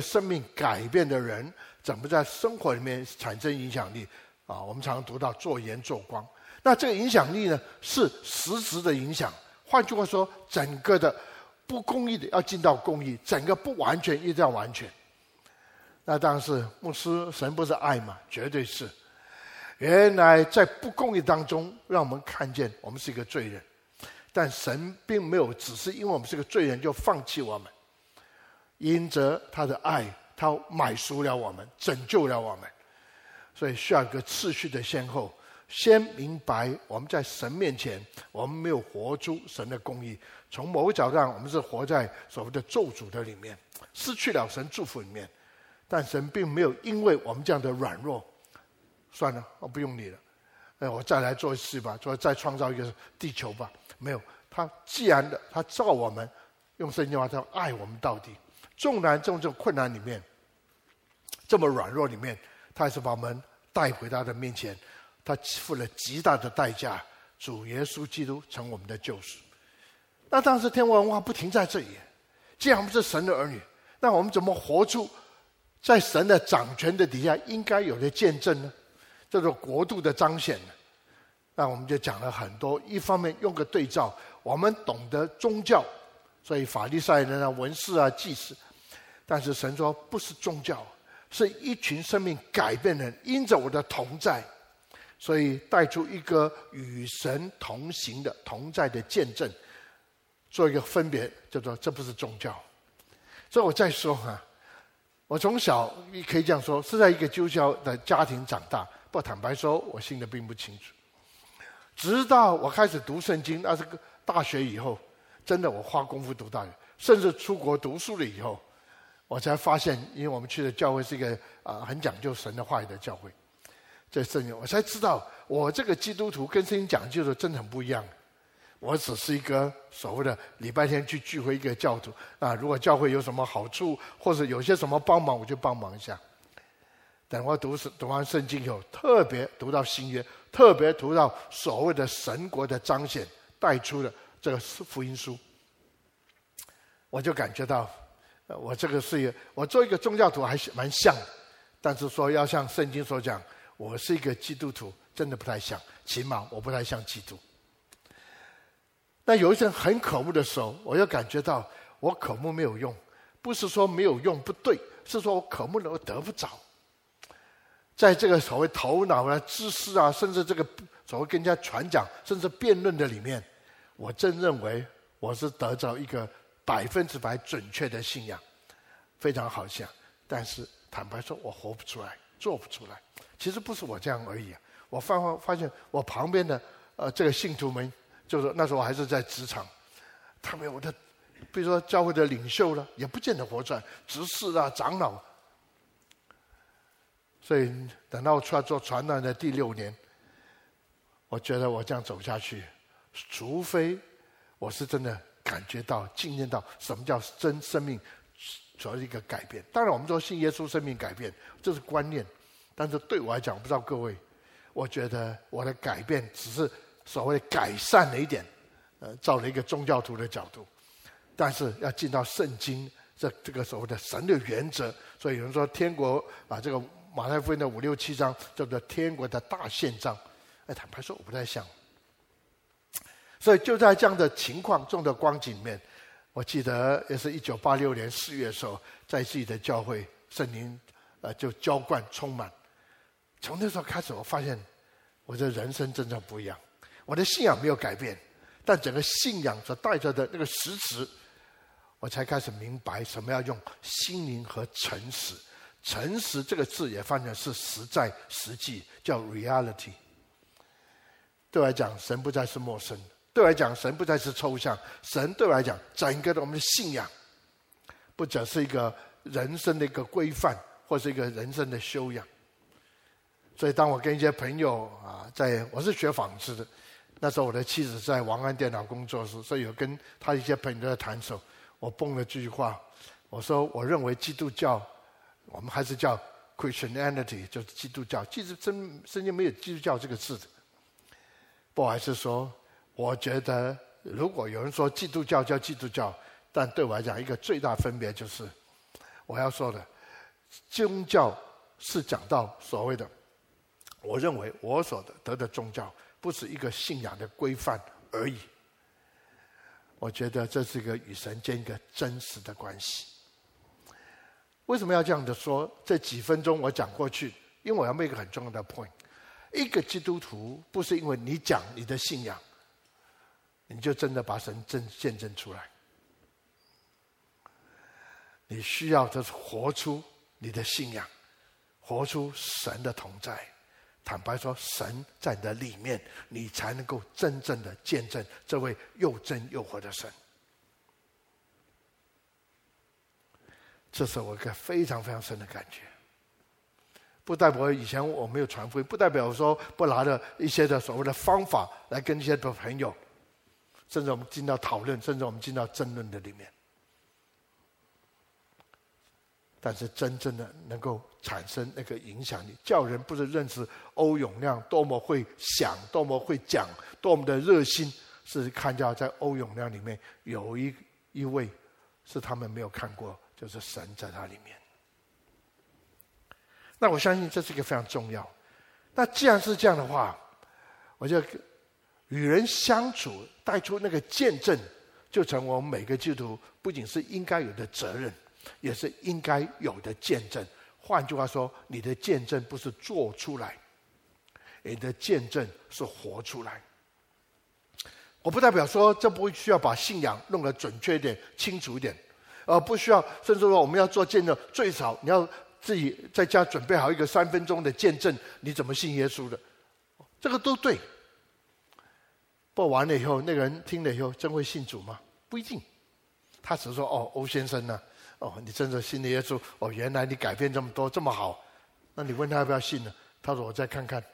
[0.00, 1.52] 生命改变的人，
[1.82, 4.06] 怎么在生活里面产生影响力？
[4.46, 6.26] 啊，我们常常读到做盐做光，
[6.62, 9.32] 那这个影响力呢，是实质的影响。
[9.64, 11.14] 换句话说，整个的
[11.66, 14.90] 不公义的要进到公义，整个不完全一定要完全。
[16.04, 18.18] 那当然是牧师，神不是爱嘛？
[18.28, 18.90] 绝对是。
[19.78, 23.62] 原来在不公义当中，让我们看见我们是一个罪人，
[24.32, 27.70] 但神并没有只是因为我们是个罪人就放弃我们，
[28.80, 32.68] 因着他的爱，他买赎了我们，拯救了我们。
[33.54, 35.30] 所以需要一个次序的先后，
[35.68, 40.18] 先明白我们在神面前，我们没有活出神的公义。
[40.50, 43.56] 从某个角度上，我们是活在所谓的咒诅的里面，
[43.92, 45.28] 失去了神祝福里面。
[45.86, 48.24] 但神并没有因为我们这样的软弱，
[49.12, 50.18] 算了，我不用你了，
[50.78, 53.70] 哎，我再来做一次吧，做再创造一个地球吧。
[53.98, 56.26] 没有，他既然的，他造我们，
[56.78, 58.34] 用圣经话，他爱我们到底。
[58.80, 60.22] 纵然这种困难里面，
[61.46, 62.36] 这么软弱里面，
[62.74, 63.40] 他还是把我们
[63.74, 64.74] 带回他的面前。
[65.22, 67.00] 他付了极大的代价，
[67.38, 69.38] 主耶稣基督成我们的救赎。
[70.30, 71.88] 那当时天国文化不停在这里，
[72.58, 73.60] 既然我们是神的儿女，
[74.00, 75.06] 那我们怎么活出？
[75.82, 78.72] 在神的掌权的底下，应该有的见证呢，
[79.28, 80.72] 叫做国度的彰显呢。
[81.54, 82.80] 那我们就讲了很多。
[82.86, 85.84] 一方面用个对照，我们懂得宗教，
[86.42, 88.56] 所以法利赛人啊、文士啊、祭司。
[89.30, 90.84] 但是神说，不是宗教，
[91.30, 94.42] 是一群生命改变人，因着我的同在，
[95.20, 99.48] 所以带出一个与神同行的同在的见证，
[100.50, 102.60] 做一个分别，叫做这不是宗教。
[103.48, 104.42] 所以我再说哈。
[105.28, 108.84] 我从小你可以这样说，是在一个基督教的家庭长大。
[109.12, 110.92] 不坦白说，我信的并不清楚。
[111.94, 114.98] 直到我开始读圣经，那是个大学以后，
[115.46, 118.60] 真的我花功夫读大学，甚至出国读书了以后，
[119.30, 123.30] 我才发现，因为我们去的教会是一个啊很讲究神的话语的教会，
[124.10, 128.04] 在圣经，我才知道我这个基督徒跟圣经讲究的真的很不一样。
[128.80, 136.18] 我只是一个所谓的礼拜天去聚会一个教徒啊，如果教会有什么好处或者有些什么帮忙，我就帮忙一下。
[137.28, 143.24] 等我读读完圣经以后，特别读到新约，特别读到所谓的神国的彰显
[143.60, 145.38] 带出的这个福音书，
[147.10, 147.88] 我就感觉到，
[148.58, 151.14] 我这个是我做一个宗教徒还是蛮像，
[151.80, 153.40] 但是说要像圣经所讲，
[153.76, 157.38] 我是一个基督徒，真的不太像，起码我不太像基督。
[159.24, 161.68] 那有一阵很渴慕的时候，我又感觉到
[162.00, 162.94] 我渴慕没有用，
[163.40, 166.48] 不是说没有用不对，是说我渴慕了我得不着。
[167.94, 170.66] 在这个所谓头脑啊、知识啊，甚至这个
[171.06, 173.44] 所谓跟人家传讲，甚至辩论的里面，
[173.96, 174.84] 我真认为
[175.18, 176.28] 我是得着一个
[176.70, 178.40] 百分之百准确的信仰，
[179.18, 179.88] 非常好像。
[180.28, 183.02] 但是坦白说，我活不出来，做不出来。
[183.40, 184.54] 其实不是我这样而已，
[184.88, 186.62] 我发发发现我旁边的
[186.94, 187.92] 呃这个信徒们。
[188.28, 189.66] 就是那时候我还是在职场，
[190.40, 190.92] 他们有的，
[191.52, 195.20] 比如说教会的领袖了，也不见得活出来，执事啊、长老。
[197.42, 197.74] 所以
[198.08, 199.92] 等到我出来做传道的第六年，
[201.28, 202.62] 我觉得我这样走下去，
[203.12, 203.98] 除非
[204.60, 207.98] 我是真的感觉到、经验到什么叫真生命，
[208.78, 209.64] 主要是一个改变。
[209.72, 212.24] 当然，我们说信耶稣，生命改变，这是观念。
[212.74, 214.16] 但是对我来讲，我不知道各位，
[214.72, 216.70] 我觉得我的改变只是。
[217.02, 218.44] 所谓改善了一点，
[219.00, 220.64] 呃，照了一个宗教徒的角度，
[221.34, 226.80] 但是要进到圣经这这个所谓的神的原则，所以有人说天国啊，这个
[227.16, 230.16] 马太福音的五六七章叫做天国的大宪章。
[230.66, 231.66] 哎，坦白说我不太像。
[233.40, 235.80] 所以就在这样的情况中的光景里面，
[236.32, 240.78] 我记得也是一九八六年四月的时候，在自己的教会圣灵
[241.22, 242.52] 呃就浇灌充满，
[243.40, 244.58] 从那时候开始，我发现
[245.24, 246.56] 我的人生真正不一样。
[247.06, 248.16] 我的信仰没有改变，
[248.64, 251.08] 但整个信仰所带着的那个实质，
[251.98, 255.34] 我才开始明白什么要用心灵和诚实。
[255.82, 259.92] 诚实这个字也翻译是实在、实际，叫 reality。
[261.50, 262.96] 对我来讲，神不再是陌生；
[263.32, 264.78] 对我来讲，神不再是抽象。
[265.02, 267.08] 神对我来讲，整个的我们的信仰，
[268.16, 270.56] 不只是一个人生的一个规范，
[270.86, 272.26] 或是一个人生的修养。
[273.56, 276.66] 所以，当我跟一些朋友啊，在我是学纺织的。
[277.22, 281.40] 那时候我的妻子在王安电脑工作室，所以有跟他一些朋友在谈的时候，
[281.78, 282.80] 我蹦了这句话，
[283.28, 284.80] 我说我认为基督教，
[285.44, 286.18] 我们还是叫
[286.56, 288.24] Christianity，就是基督教。
[288.24, 290.46] 其实真圣经没有基督教这个字的。
[291.74, 292.50] 不好意思说，
[292.94, 296.14] 我觉得如果有人说基督教叫基督教，
[296.52, 298.48] 但对我来讲一个最大分别就是，
[299.26, 299.86] 我要说的，
[300.68, 301.36] 宗教
[301.78, 303.08] 是讲到所谓的，
[304.02, 308.38] 我认为我所得得的宗教不是一个信仰的规范而已。
[309.98, 313.06] 我觉得这是一个与神间一个真实的关系。
[314.66, 315.70] 为什么要这样的说？
[315.84, 318.88] 这几分钟我讲过去，因为我要 make 一个很重要的 point。
[319.52, 322.38] 一个基督徒不是因为你讲你的信仰，
[323.72, 325.68] 你就真的把神真见证出来。
[328.48, 330.02] 你需要的是活出
[330.38, 331.06] 你的信仰，
[331.80, 333.40] 活出神的同在。
[334.04, 340.10] 坦白说，神在你的里面，你才能够真正的见证这位又真又活的神。
[343.92, 345.82] 这是我一个非常非常深的感觉。
[347.24, 352.92] 不代表以前我没有传福音，不代表说不拿着一些的所谓的方法来跟一些的朋友，
[353.90, 356.50] 甚至我们进到讨论，甚至我们进到争论的里面。
[359.60, 366.66] 但是真正的能够产生那个影响力，叫人不是认识欧永亮多么会想、多么会讲、
[367.02, 367.92] 多么的热心，
[368.24, 370.74] 是看到在欧永亮里面有一
[371.12, 371.46] 一位
[372.06, 374.56] 是他们没有看过，就是神在他里面。
[376.78, 378.26] 那我相信这是一个非常重要。
[378.94, 380.18] 那既然是这样的话，
[380.96, 381.22] 我就
[382.10, 384.56] 与人相处带出那个见证，
[385.10, 388.12] 就成为我们每个基督徒不仅是应该有的责任。
[388.62, 390.42] 也是应该有的见证。
[390.78, 393.54] 换句话说，你的见证不是做出来，
[394.62, 396.58] 你的见证是活出来。
[398.22, 401.94] 我不代表说这不需要把信仰弄得准确一点、清楚一点，
[402.46, 405.28] 而不需要，甚至说我们要做见证，最少你要
[405.60, 409.38] 自己在家准备好一个三分钟的见证，你怎么信耶稣的？
[410.18, 410.78] 这个都对。
[412.60, 415.00] 播完了以后，那个人听了以后，真会信主吗？
[415.30, 415.58] 不一定。
[416.42, 417.80] 他只是说：“哦，欧先生呢、？”
[418.20, 419.40] 哦，你真的信了耶稣？
[419.58, 421.42] 哦，原来你改变这么多，这么好。
[421.94, 422.94] 那你问他要不要信呢？
[423.22, 424.04] 他说：“我再看看。”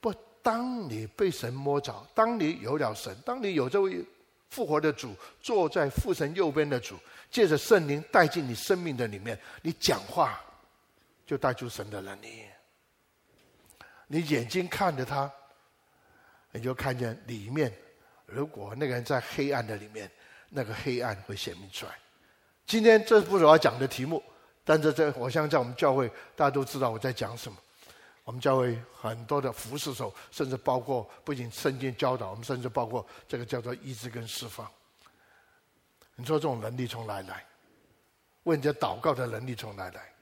[0.00, 4.04] 不，当你被神摸着，当你有了神，当你有这位
[4.48, 5.12] 复活的主
[5.42, 6.94] 坐在父神右边的主，
[7.28, 10.40] 借着圣灵带进你生命的里面，你讲话
[11.26, 12.44] 就带出神的能力。
[14.06, 15.28] 你眼睛看着他，
[16.52, 17.72] 你就看见里面。
[18.26, 20.10] 如果那个人在黑暗的里面，
[20.48, 21.92] 那个黑暗会显明出来。
[22.66, 24.22] 今天这不是我要讲的题目，
[24.64, 27.58] 但是这我相信在我们教会，大家都知道我在讲什么。
[28.22, 34.70] 我们教会很多的服侍手，甚至包括不仅圣经教导，我们甚至包括这个叫做医治跟释放。
[36.14, 37.44] 你说这种能力从哪来？
[38.44, 40.12] 为人家祷告的能力从哪来？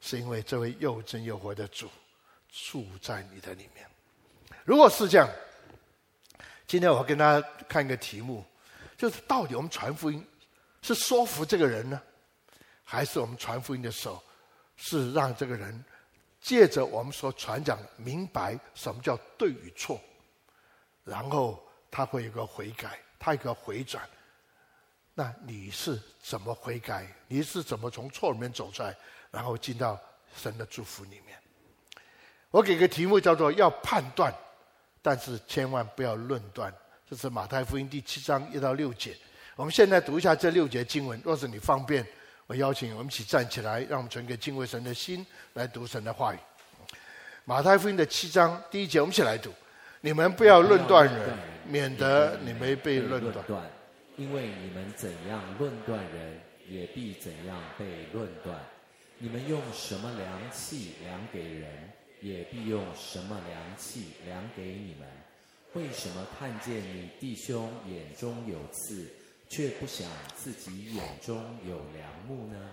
[0.00, 1.88] 是因为这位又真又活的主
[2.48, 3.87] 住在你的里面。
[4.68, 5.26] 如果是这样，
[6.66, 8.44] 今天我跟大家看一个题目，
[8.98, 10.22] 就是到底我们传福音。
[10.82, 11.98] 是说服这个人呢，
[12.84, 14.22] 还是我们传福音的时候，
[14.76, 15.82] 是让这个人
[16.38, 19.98] 借着我们所传讲明白什么叫对与错，
[21.02, 24.06] 然后他会有个悔改，他有个回转。
[25.14, 27.06] 那你是怎么悔改？
[27.26, 28.94] 你是怎么从错里面走出来，
[29.30, 29.98] 然后进到
[30.36, 31.38] 神的祝福里面？
[32.50, 34.30] 我给个题目叫做“要判断，
[35.08, 36.70] 但是千万不要论断”。
[37.08, 39.16] 这是马太福音第七章一到六节。
[39.56, 42.06] 我们现在读一下这六节经文，若是你方便，
[42.46, 46.38] 我邀请我们一起站起来，让我们存个敬畏神的心来读神的话语。
[47.46, 49.50] 马太福音的七章第一节，我们一起来读：
[50.02, 53.64] 你们不要论断人，免得你们被论断。
[54.18, 56.38] 因为你们怎样论断人，
[56.68, 58.54] 也必怎样被论断。
[59.16, 65.08] 你们用什么量器量给人，也必用什么量器量给你们。
[65.74, 69.08] 为什么看见你弟兄眼中有刺？
[69.50, 70.06] 却不想
[70.36, 72.70] 自己眼中有梁木呢？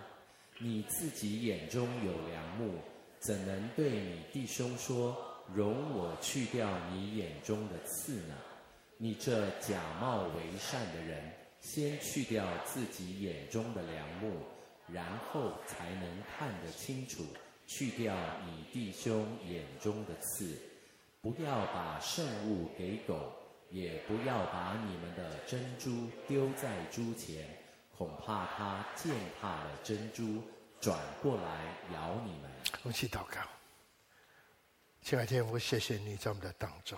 [0.59, 2.79] 你自己眼中有梁木，
[3.19, 5.15] 怎能对你弟兄说
[5.55, 8.35] ：“容我去掉你眼中的刺呢？”
[8.97, 14.33] 你这假冒为善的人，先去掉自己眼中的梁木，
[14.91, 17.23] 然后才能看得清楚，
[17.67, 20.57] 去掉你弟兄眼中的刺。
[21.21, 23.33] 不要把圣物给狗。
[23.71, 27.45] 也不要把你们的珍珠丢在猪前，
[27.97, 30.41] 恐怕它践踏了珍珠，
[30.79, 32.51] 转过来咬你们。
[32.83, 33.41] 我们一起祷告，
[35.01, 36.97] 亲爱天父，谢谢你在我们的当中，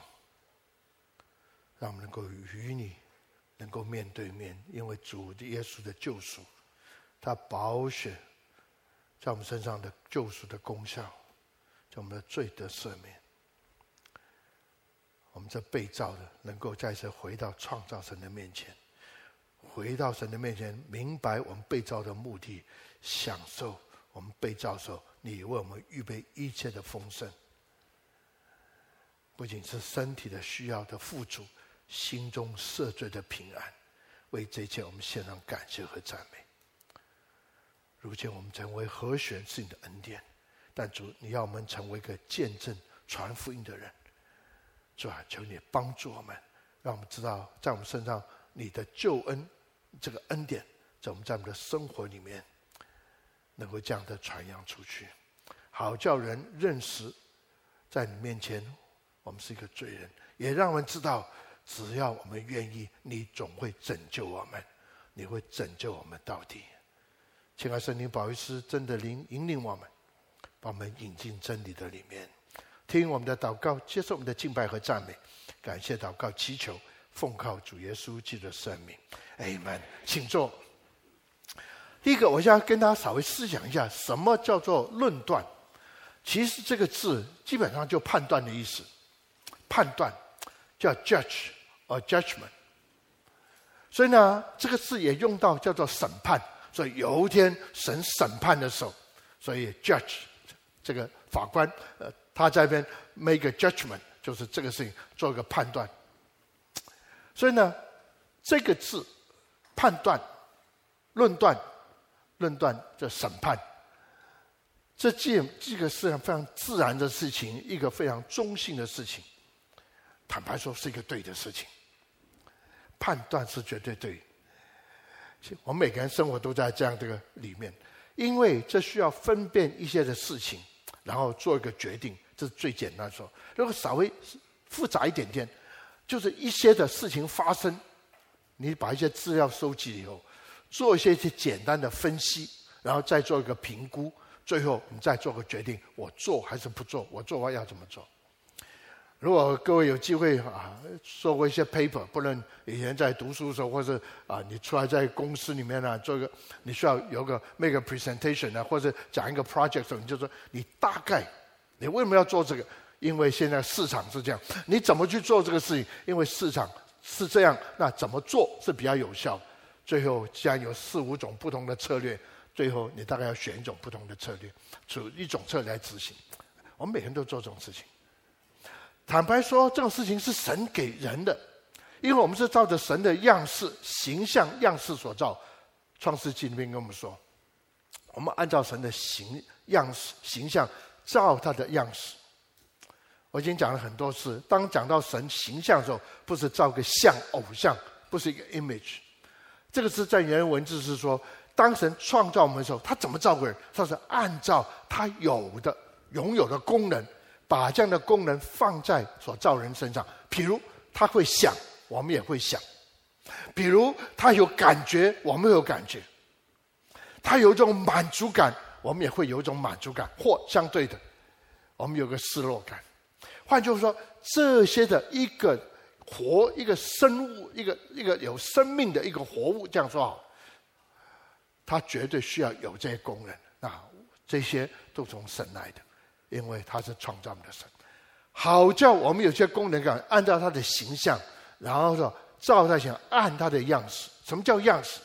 [1.80, 2.94] 让我们能够与你
[3.56, 6.42] 能够面对面，因为主的耶稣的救赎，
[7.20, 8.16] 他宝血
[9.20, 11.04] 在我们身上的救赎的功效，
[11.90, 13.20] 在我们的罪得赦免。
[15.34, 18.76] 我们这被造的，能够再次回到创造神的面前，
[19.62, 22.64] 回到神的面前，明白我们被造的目的，
[23.04, 23.80] 享受
[24.14, 27.32] 我们被造的时候，你为我们预备一切的丰盛，
[29.36, 31.46] 不仅是身体的需要的富足，
[31.88, 33.74] 心中赦罪的平安。
[34.32, 36.47] 为这一切，我们献上感谢和赞美。
[38.08, 40.24] 如今我们成为和弦是你的恩典，
[40.74, 42.74] 但主，你要我们成为一个见证
[43.06, 43.92] 传福音的人。
[44.96, 46.34] 主啊，求你帮助我们，
[46.82, 48.24] 让我们知道在我们身上
[48.54, 49.46] 你的救恩
[50.00, 50.66] 这个恩典，
[51.02, 52.42] 在我们在我们的生活里面
[53.56, 55.06] 能够这样的传扬出去，
[55.70, 57.14] 好叫人认识，
[57.90, 58.64] 在你面前
[59.22, 61.30] 我们是一个罪人，也让我们知道。
[61.66, 64.64] 只要我们愿意，你总会拯救我们，
[65.14, 66.64] 你会拯救我们到底。
[67.58, 69.90] 亲爱的圣灵保惠师，真的灵引领我们，
[70.60, 72.30] 把我们引进真理的里面，
[72.86, 75.18] 听我们的祷告，接受我们的敬拜和赞美，
[75.60, 76.80] 感谢祷告祈求，
[77.14, 78.96] 奉靠主耶稣基督的圣名
[79.40, 79.80] ，Amen。
[80.06, 80.54] 请坐。
[82.04, 85.44] 第一个，我想要跟大家稍微思想一下，什么叫做论断？
[86.24, 88.84] 其实这个字基本上就判断的意思，
[89.68, 90.14] 判断
[90.78, 91.48] 叫 judge。
[91.88, 92.52] or，judgment。
[93.90, 96.40] 所以呢，这个字也用到叫做审判。
[96.72, 98.94] 所以有一天神审判的时候，
[99.40, 100.20] 所以 judge
[100.84, 105.90] 这个法官，呃，他在这边 make a judgment，就是这个事情做一个判断。
[107.34, 107.74] 所以呢，
[108.44, 109.06] 这个字
[109.76, 110.20] 判断、
[111.14, 111.60] 论断、
[112.38, 113.58] 论断就审判，
[114.96, 119.24] 这件这个是非常自然的事情，一个非常中性的事情。
[120.28, 121.68] 坦白说，是一个对的事情。
[123.00, 124.20] 判断是绝对对，
[125.64, 127.74] 我们每个人生活都在这样这个里面，
[128.16, 130.60] 因为这需要分辨一些的事情，
[131.04, 133.32] 然后做一个决定，这是最简单说。
[133.56, 134.12] 如果稍微
[134.70, 135.48] 复杂一点点，
[136.08, 137.78] 就是一些的事情发生，
[138.58, 140.22] 你把一些资料收集以后，
[140.70, 142.50] 做一些些简单的分析，
[142.82, 144.12] 然后再做一个评估，
[144.46, 147.08] 最后你再做个决定，我做还是不做？
[147.12, 148.06] 我做完要怎么做？
[149.20, 156.30] 如果各位有机会啊，做过一些 paper，不论以前在读书的时候，或者啊，你出来在公司里面呢，做个
[156.62, 161.26] 你需要有个 make a presentation 呢，或者讲一个 project 的时候，你就说你大概
[161.80, 162.66] 你为什么要做这个？
[163.00, 165.86] 因为现在市场是这样，你怎么去做这个事情？
[166.06, 166.70] 因为市场
[167.02, 169.40] 是这样，那怎么做是比较有效？
[169.86, 172.20] 最后既然有四五种不同的策略，
[172.54, 174.52] 最后你大概要选一种不同的策略，
[174.88, 176.16] 出一种策略来执行。
[176.76, 177.84] 我们每天都做这种事情。
[179.08, 181.36] 坦白说，这种事情是神给人的，
[182.02, 185.40] 因为我们是照着神的样式、形象、样式所造。
[185.98, 187.18] 创世纪里面跟我们说，
[188.14, 190.68] 我们按照神的形样式、形象
[191.06, 192.16] 照他的样式。
[193.32, 197.76] 我已经讲了很多次，当讲到神形象的时候，不是照个像偶像，
[198.10, 198.98] 不是一个 image。
[199.72, 201.20] 这个字在原文字是说，
[201.56, 203.56] 当神创造我们的时候，他怎么造个人？
[203.74, 205.76] 他是按照他有的、
[206.12, 207.04] 拥有的功能。
[207.48, 210.60] 把这样的功能放在所造人身上，譬如
[210.94, 211.54] 他会想，
[211.88, 212.60] 我们也会想；
[213.56, 216.00] 比如他有感觉，我们有感觉；
[217.24, 221.00] 他有一种满足感，我们也会有一种满足感，或相对的，
[221.78, 222.84] 我们有个失落感。
[223.46, 225.58] 换句话说，这些的一个
[226.06, 230.26] 活、一个生物、一个一个有生命的一个活物，这样说好，
[231.66, 233.86] 他绝对需要有这些功能啊，
[234.28, 235.82] 这些都从神来的。
[236.30, 237.66] 因为他是创造我们的神，
[238.32, 241.20] 好叫我们有些功能感，按照他的形象，
[241.58, 244.10] 然后说照他想按他的样式。
[244.26, 245.00] 什么叫样式？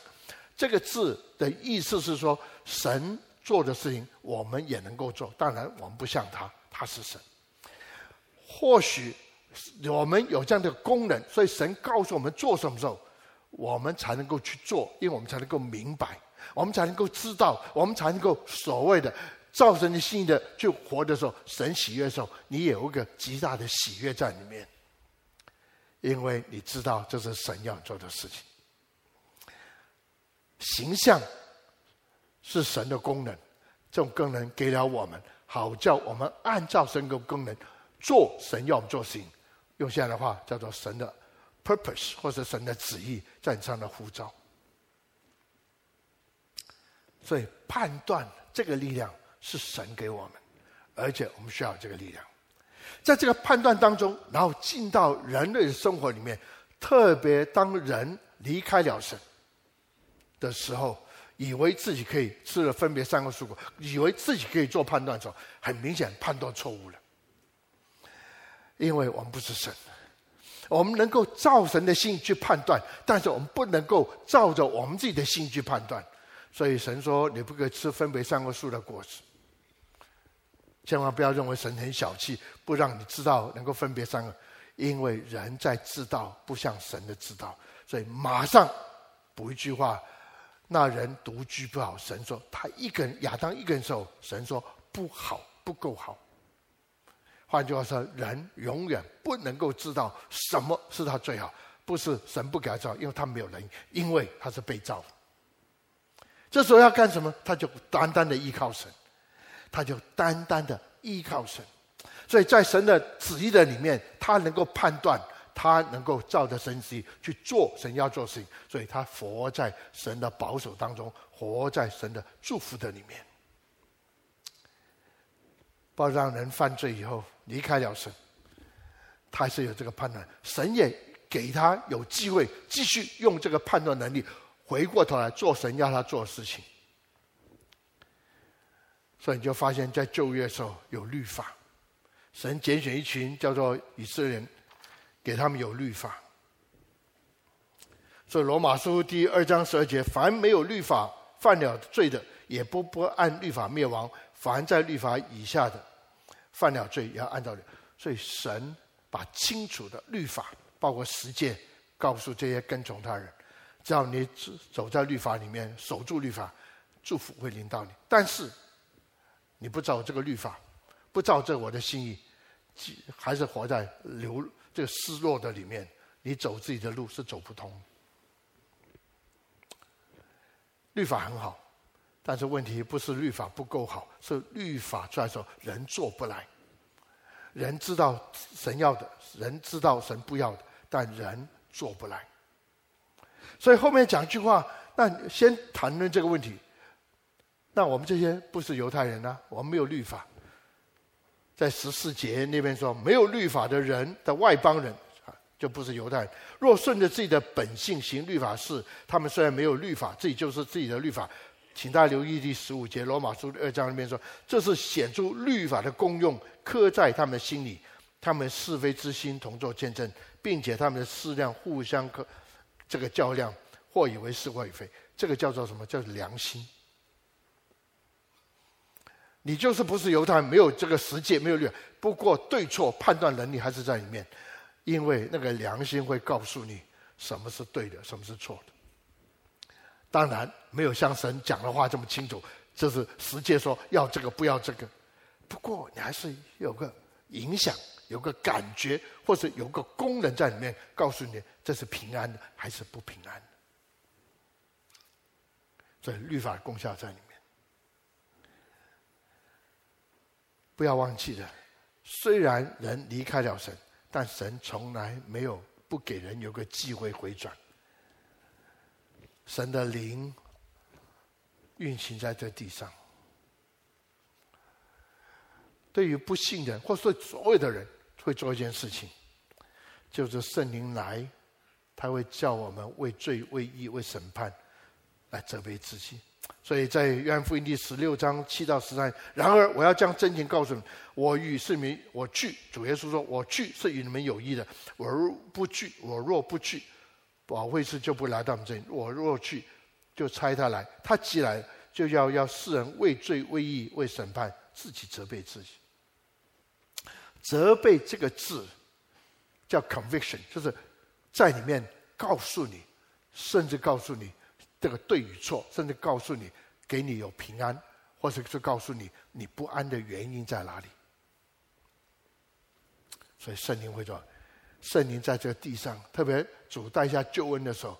[0.55, 5.33] 这个字的意思是说，神做的事情我们也能够做。
[5.37, 7.19] 当然，我们不像他，他是神。
[8.47, 9.15] 或许
[9.85, 12.99] 我们有这样的功能，所以神告诉我们做什么时候，
[13.49, 16.19] 我们才能够去做，因为我们才能够明白，
[16.53, 19.11] 我们才能够知道，我们才能够所谓的。
[19.53, 24.67] 造神的心意的去活的时候，神喜悦的时候，你也有一个极大的喜悦在里面，
[26.01, 28.43] 因为你知道这是神要做的事情。
[30.57, 31.21] 形象
[32.41, 33.31] 是神的功能，
[33.91, 37.55] 这种功能给了我们，好叫我们按照神的功能
[37.99, 39.29] 做神要我们做事情。
[39.77, 41.13] 用现在的话叫做神的
[41.63, 44.33] purpose，或者神的旨意在你上的呼召。
[47.23, 49.13] 所以判断这个力量。
[49.45, 50.31] 是神给我们，
[50.95, 52.23] 而且我们需要这个力量，
[53.03, 56.39] 在这个判断当中，然后进到人类的生活里面，
[56.79, 59.19] 特别当人离开了神
[60.39, 60.97] 的时候，
[61.35, 66.97] 以为自己可以吃了分别三个树果，以为自己可以做判断的时候，很明显判断错误了，
[68.77, 69.73] 因为我们不是神，
[70.69, 76.01] 我们能够照神的心去判断，但是我们不能够照着我们自己的心去判断。
[76.53, 79.19] 所以神说你不可以吃分别三个树的果子。
[80.85, 84.35] 千万不要认为神很小气，不让你知道能够分别善恶，
[84.75, 88.69] 因为人在知道不像神的知道，所以马上
[89.33, 90.01] 补一句话：
[90.67, 91.97] 那人独居不好。
[91.97, 96.17] 神说他一个人，亚当一个人时候，神说不好，不够好。
[97.47, 101.53] 换句话说，人永远不能够知道什么是他最好，
[101.85, 106.25] 不是神不给他造，因为他没有能力，因为他是被造的。
[106.51, 107.33] 这时候要干什么？
[107.45, 108.91] 他就单单的依靠神。
[109.73, 111.65] 他就单单的依靠神，
[112.27, 115.19] 所以在神的旨意的里面，他能够判断，
[115.55, 123.19] 他能够照着神旨意去做神要做事情，所以他活在神的保守当中，活在神的祝福的里面。
[125.95, 128.13] 不让人犯罪以后离开了神，
[129.31, 130.95] 他是有这个判断，神也
[131.27, 134.23] 给他有机会继续用这个判断能力，
[134.65, 136.63] 回过头来做神要他做的事情。
[139.23, 141.55] 所以你就发现，在旧约的时候有律法，
[142.33, 144.47] 神拣选一群叫做以色列人，
[145.23, 146.21] 给他们有律法。
[148.27, 155.81] 所以罗马书第二章十二节：凡没有律法犯了罪的，也不不按律法灭亡；凡在律法以下的，
[156.51, 157.61] 犯了罪也要按照律。
[157.97, 158.75] 所以神
[159.09, 161.57] 把清楚的律法，包括十诫，
[161.97, 163.31] 告诉这些跟从他人：
[163.85, 164.27] 只要你
[164.73, 166.53] 走在律法里面，守住律法，
[167.01, 167.91] 祝福会临到你。
[168.09, 168.51] 但是
[169.63, 170.59] 你不照这个律法，
[171.13, 172.19] 不照这我的心意，
[173.15, 175.87] 还是活在流这个失落的里面。
[176.21, 177.71] 你走自己的路是走不通。
[180.91, 181.57] 律法很好，
[182.21, 186.45] 但是问题不是律法不够好，是律法出来的时候人做不来。
[187.53, 192.27] 人知道神要的，人知道神不要的，但人做不来。
[193.57, 196.59] 所以后面讲一句话，那先谈论这个问题。
[197.73, 200.25] 那我们这些不是犹太人啊，我们没有律法。
[201.55, 204.93] 在十四节那边说，没有律法的人的外邦人
[205.25, 206.29] 啊，就不是犹太人。
[206.59, 211.29] 若顺着自己的本性行律法事，他们虽然没有律法，自己就是自己的律法。
[211.75, 217.79] 请大家留意第十五节，罗马书二章里面说，这是显出律法的功用，刻在他们心里。
[218.21, 220.09] 他们是非之心同作见证，
[220.41, 222.25] 并且他们的思量互相可
[222.87, 223.53] 这个较量，
[223.91, 224.89] 或以为是，或以为非。
[225.17, 225.85] 这个叫做什么？
[225.85, 226.65] 叫做良心。
[229.45, 231.69] 你就是不是犹太人，没有这个实践，没有律。
[231.99, 234.25] 不过对错判断能力还是在里面，
[234.85, 236.81] 因为那个良心会告诉你
[237.17, 238.73] 什么是对的，什么是错的。
[240.09, 242.41] 当然没有像神讲的话这么清楚，
[242.73, 244.87] 就是实践说要这个不要这个。
[245.47, 246.93] 不过你还是有个
[247.29, 247.75] 影响，
[248.07, 253.47] 有个感觉，或者有个功能在里面，告诉你这是平安的还是不平安的。
[256.01, 257.22] 所以律法功效在里面。
[260.75, 261.51] 不要忘记了，
[262.03, 263.77] 虽然人离开了神，
[264.09, 267.55] 但神从来没有不给人有个机会回转。
[269.45, 270.33] 神的灵
[271.77, 272.91] 运行在这地上，
[275.91, 277.85] 对于不信的人，或是所有的人，
[278.23, 279.09] 会做一件事情，
[280.09, 281.27] 就是圣灵来，
[281.95, 284.53] 他会叫我们为罪、为义、为审判
[285.29, 286.19] 来责备自己。
[286.63, 290.81] 所以在约翰福音第十六章七到十三，然而我要将真情告诉你，
[291.13, 292.55] 我与是民，我去。
[292.71, 294.65] 主耶稣说：“我去是与你们有益的。
[294.95, 296.81] 我若不去，我若不去，
[297.45, 298.83] 保惠师就不来到你们这里。
[298.87, 299.65] 我若去，
[300.15, 300.87] 就差他来。
[301.03, 305.71] 他既来，就要要世人为罪、为义、为审判，自己责备自己。
[307.41, 308.65] 责备这个字
[309.67, 310.73] 叫 conviction，就是
[311.33, 312.81] 在里面告诉你，
[313.33, 314.31] 甚至告诉你。”
[314.83, 316.51] 这个对与错，甚至告诉你，
[316.85, 317.81] 给你有平安，
[318.19, 320.87] 或者是告诉你你不安的原因在哪里。
[323.39, 324.21] 所以圣灵会说，
[324.81, 327.97] 圣灵在这个地上，特别主带下救恩的时候，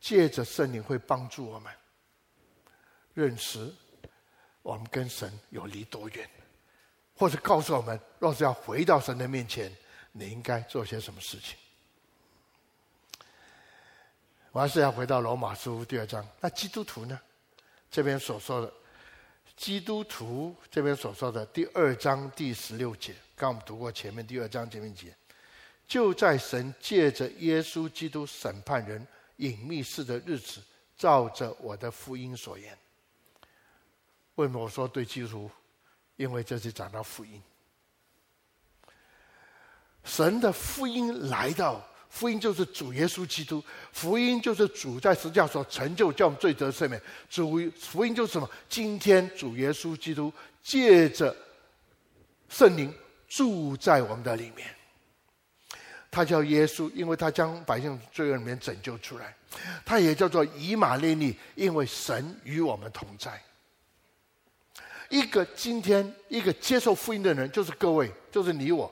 [0.00, 1.70] 借着圣灵会帮助我们
[3.12, 3.70] 认识
[4.62, 6.26] 我们跟神有离多远，
[7.14, 9.70] 或者告诉我们，若是要回到神的面前，
[10.12, 11.58] 你应该做些什么事情。
[14.54, 16.24] 我还是要回到罗马书第二章。
[16.40, 17.20] 那基督徒呢？
[17.90, 18.72] 这边所说的
[19.56, 25.12] 基督徒这边所说的第二章第十六节，刚我们读过前面第二章前面节，
[25.88, 29.04] 就在神借着耶稣基督审判人
[29.38, 30.62] 隐秘事的日子，
[30.96, 32.78] 照着我的福音所言。
[34.36, 35.50] 为什么我说对基督徒？
[36.14, 37.42] 因为这是讲到福音，
[40.04, 41.84] 神的福音来到。
[42.14, 47.02] 福音就是主耶稣基督，福音就是主在十字架所成就，叫我们罪得赦免。
[47.28, 48.48] 主福音就是什么？
[48.68, 51.36] 今天主耶稣基督借着
[52.48, 52.94] 圣灵
[53.26, 54.72] 住在我们的里面。
[56.08, 59.34] 他叫耶稣，因为他将百姓罪恶里面拯救出来。
[59.84, 63.42] 他也叫做以马内利，因为神与我们同在。
[65.08, 68.88] 一个今天一个接受福音的人，就是各位，就是你我。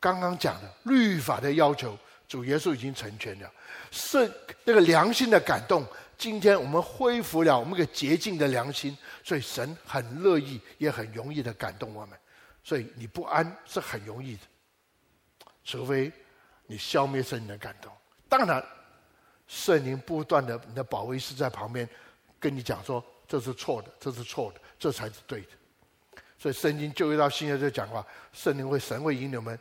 [0.00, 3.50] 刚刚讲的律法的要求，主耶稣已经成全了，
[3.90, 4.30] 是
[4.64, 5.86] 那个良心的感动。
[6.16, 12.18] 今天我们恢复了我们个洁净的良心，所以神很乐意，也很容易的感动我们。
[12.64, 14.40] 所以你不安是很容易的。
[15.64, 16.12] 除非
[16.66, 17.92] 你消灭圣灵的感动，
[18.28, 18.64] 当然，
[19.46, 21.88] 圣灵不断的，你的保卫师在旁边
[22.40, 25.48] 跟你讲说，这是错的，这是错的，这才是对的。
[26.38, 29.58] 所以圣经旧约到新约就讲话，圣灵会神会引你们，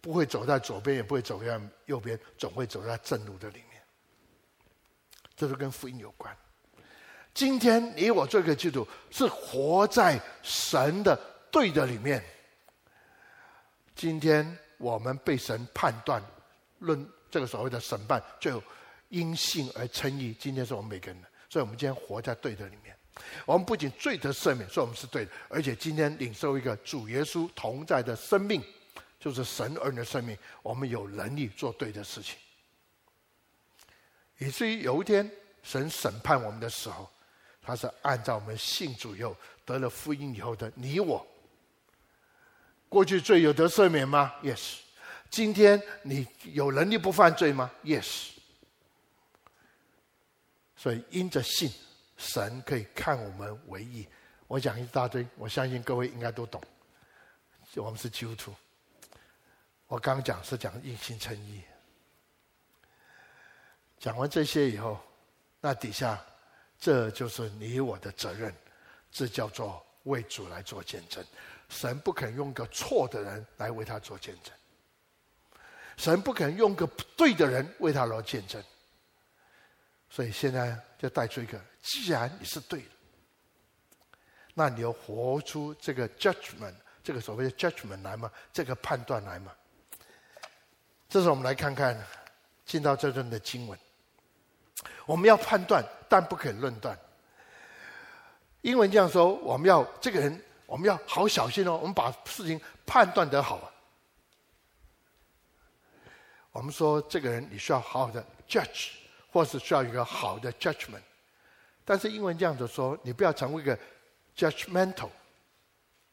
[0.00, 3.82] 不会走在左边，也不会走在右边，总会走在正路的里面。
[5.36, 6.36] 这是跟福音有关。
[7.34, 11.18] 今天你我这个基督是活在神的
[11.50, 12.24] 对的里面。
[13.94, 14.58] 今天。
[14.78, 16.22] 我们被神判断，
[16.80, 18.62] 论这个所谓的审判，就
[19.08, 20.36] 因信而称义。
[20.38, 22.94] 今天是我们每个人的，所以我们今天活在对的里面。
[23.46, 28.62] 我们不仅罪得赦免，说我们是对的，而且今天领受一个主耶稣同在的生命，
[29.26, 30.38] 就是神儿女的生命。
[30.62, 32.38] 我们有能力做对的事情，
[34.38, 35.28] 以至于有一天
[35.64, 37.10] 神审判我们的时候，
[37.60, 41.26] 他是按照我们信主以后得了福音以后的你我。
[42.88, 44.76] 过去罪有得赦免吗？Yes。
[45.28, 48.28] 今天你有能力不犯罪吗？Yes。
[50.76, 51.72] 所以因着信，
[52.16, 54.06] 神可以看我们为义。
[54.46, 56.62] 我讲一大堆，我相信各位应该都懂。
[57.74, 58.54] 我们是基督徒。
[59.88, 61.62] 我刚讲是讲因信称意。
[63.98, 65.00] 讲完这些以后，
[65.60, 66.20] 那底下
[66.78, 68.54] 这就是你我的责任，
[69.10, 71.24] 这叫做为主来做见证。
[71.68, 74.52] 神不肯用个错的人来为他做见证，
[75.96, 78.62] 神不肯用个不对的人为他来见证，
[80.10, 82.88] 所以现在就带出一个：既然你是对的，
[84.54, 88.30] 那你要活出这个 judgment，这个所谓的 judgment 来吗？
[88.52, 89.52] 这个判断来吗？
[91.08, 92.00] 这时候我们来看看
[92.64, 93.78] 进到这段的经文，
[95.06, 96.98] 我们要判断，但不可以论断。
[98.62, 100.42] 英文这样说：我们要这个人。
[100.68, 101.76] 我们要好小心哦！
[101.76, 103.70] 我们把事情判断得好啊。
[106.50, 108.88] 我们说这个人你需要好好的 judge，
[109.30, 111.04] 或是需要一个好的 judgment。
[111.84, 113.78] 但是英文这样子说，你不要成为一个
[114.36, 115.10] judgmental，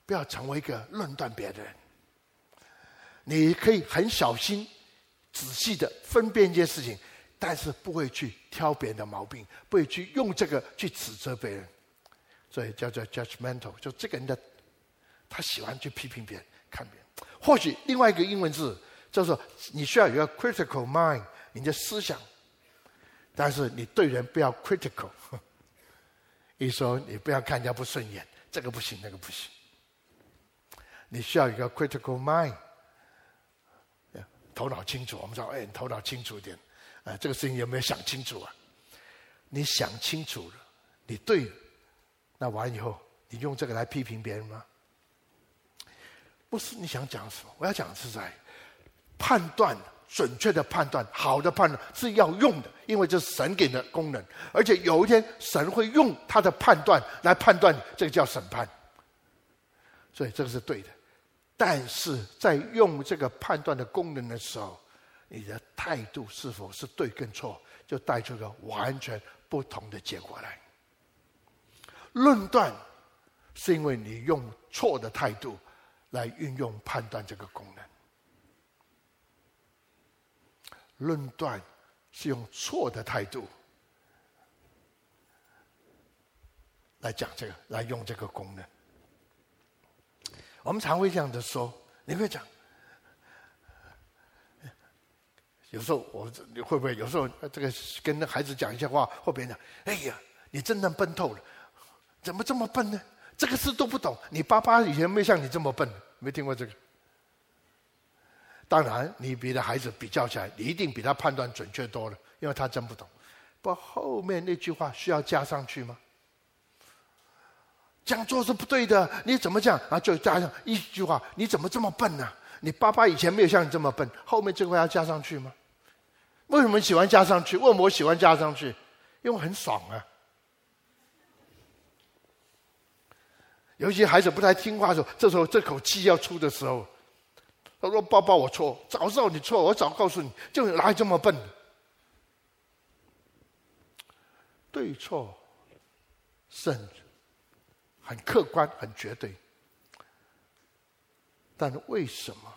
[0.05, 1.65] 不要成为一个论断别人。
[3.23, 4.69] 你可以很小心、
[5.33, 6.97] 仔细的分辨一件事情，
[7.37, 11.67] 但是不会去挑别人的毛病，不会去用这个去指责别人。
[12.49, 14.37] 所以叫做 judgmental，就这个人的，
[15.27, 17.27] 他喜欢去批评别人、看别人。
[17.41, 18.79] 或许另外一个英文字
[19.11, 19.35] 就是，
[19.73, 22.21] 你需要有一个 critical mind，你的思想，
[23.33, 25.09] 但是你对人不要 critical。
[26.59, 29.49] 一说你不要看人家不顺眼，这个不行，那个不行。
[31.09, 32.55] 你需要一个 critical mind，
[34.53, 35.17] 头脑清楚。
[35.21, 36.57] 我们说，哎，你头脑清楚一点，
[37.03, 38.53] 啊，这个事情有没有想清楚啊？
[39.49, 40.55] 你想清楚了，
[41.05, 41.51] 你对。
[42.37, 44.63] 那完以后，你用这个来批评别人吗？
[46.49, 47.53] 不是你想讲什么？
[47.57, 48.31] 我要讲的是在
[49.17, 54.23] 判断，准确的判断，好的判断是要用的，因为这是神给的功能。
[54.51, 58.67] 而且有一天，神会用他的判断来判断，这个叫审判。
[60.13, 60.89] 所以这个是对的。
[61.55, 64.79] 但是在用这个判断的功能的时候，
[65.27, 70.59] 你的态度是否是对跟错，就带出个完全不同的结果来。
[72.13, 72.71] 论断，
[73.53, 75.57] 是因为你用错的态度
[76.11, 77.83] 来运用判断这个功能。
[80.97, 81.61] 论断
[82.11, 83.47] 是用错的态度
[86.99, 88.63] 来讲这个，来用这个功能。
[90.63, 91.71] 我们常会这样的说，
[92.05, 92.41] 你会讲，
[95.69, 97.71] 有时候我你会不会有时候这个
[98.01, 100.19] 跟孩子讲一些话，或别人讲，哎呀，
[100.51, 101.39] 你真的笨透了。
[102.21, 103.01] 怎么这么笨呢？
[103.35, 104.17] 这个事都不懂。
[104.29, 106.71] 你爸爸以前没像你这么笨，没听过这个。
[108.69, 113.05] 当然，你比的孩子比较起来，你一定比他判断准确多了，因为他真不懂。
[113.61, 115.97] 不，后面那句话需要加上去吗？
[118.05, 119.79] 这样做是不对的，你怎么讲？
[119.89, 122.27] 啊，就加上一句话：你怎么这么笨呢？
[122.59, 125.53] 你爸爸以前没有像你这么笨，后面这块要加上去吗？
[126.47, 127.57] 为什么喜欢加上去？
[127.57, 128.75] 为什么我喜欢加上去？
[129.21, 130.05] 因为很爽啊。
[133.77, 136.87] 尤其孩子不太听话的时候，这时候这口气要出的时候，
[137.81, 141.35] 他说：“爸爸，我错，早知道你错，我早告诉你，就哪里这么笨？
[144.71, 145.37] 对错，
[146.49, 147.02] 甚至
[148.03, 149.33] 很客观、很绝对。
[151.57, 152.53] 但是为什么？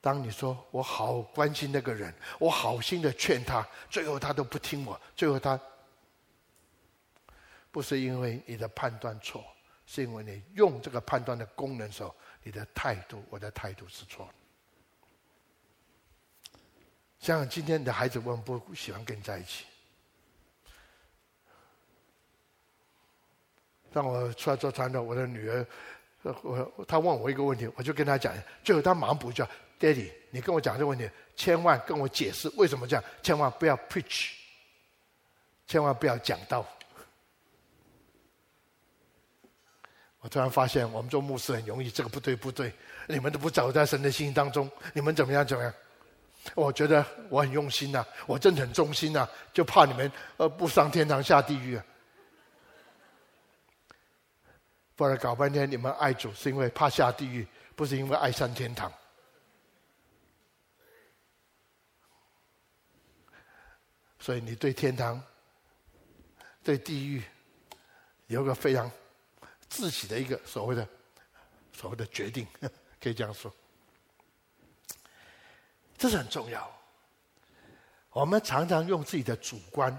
[0.00, 5.60] 当你说我好关心那个人，我好心的劝他，最后他都不听我，最后他
[7.70, 9.44] 不是因为你的判断错。”
[9.86, 14.32] 是因为你用这个判断的功能时候，你的态度，我的态度是错的。
[17.20, 19.66] 像今天你的孩子，我们不喜欢跟你在一起。
[23.94, 25.64] 当我出来做传道，我的女儿，
[26.42, 29.46] 我她问我一个问题，我就跟她讲，最后她马上补一句
[29.78, 34.32] ：“爹地，你跟我讲这个问题，千万跟我解释为什么这样，千万不要 preach，
[35.68, 36.66] 千万不要讲道。”
[40.18, 42.72] 我突然发现，我们做牧师很容易，这个不对不对，
[43.06, 45.72] 你们都不走在神的心当中，你们怎么样怎么样？
[46.54, 51.84] 我觉得我很用心呐、我真的很忠心呐、就怕你们呃不上天堂下地狱啊！
[54.96, 58.92] 不然搞半天，你们爱主是因为怕下地狱，不是因为爱上天堂。
[64.18, 65.22] 所以你对天堂、
[66.62, 67.22] 对地狱
[68.26, 68.90] 有个非常。
[69.66, 70.86] 自己的一个所谓的
[71.72, 72.46] 所谓的决定，
[73.02, 73.52] 可以这样说，
[75.98, 76.70] 这是很重要。
[78.10, 79.98] 我们常常用自己的主观，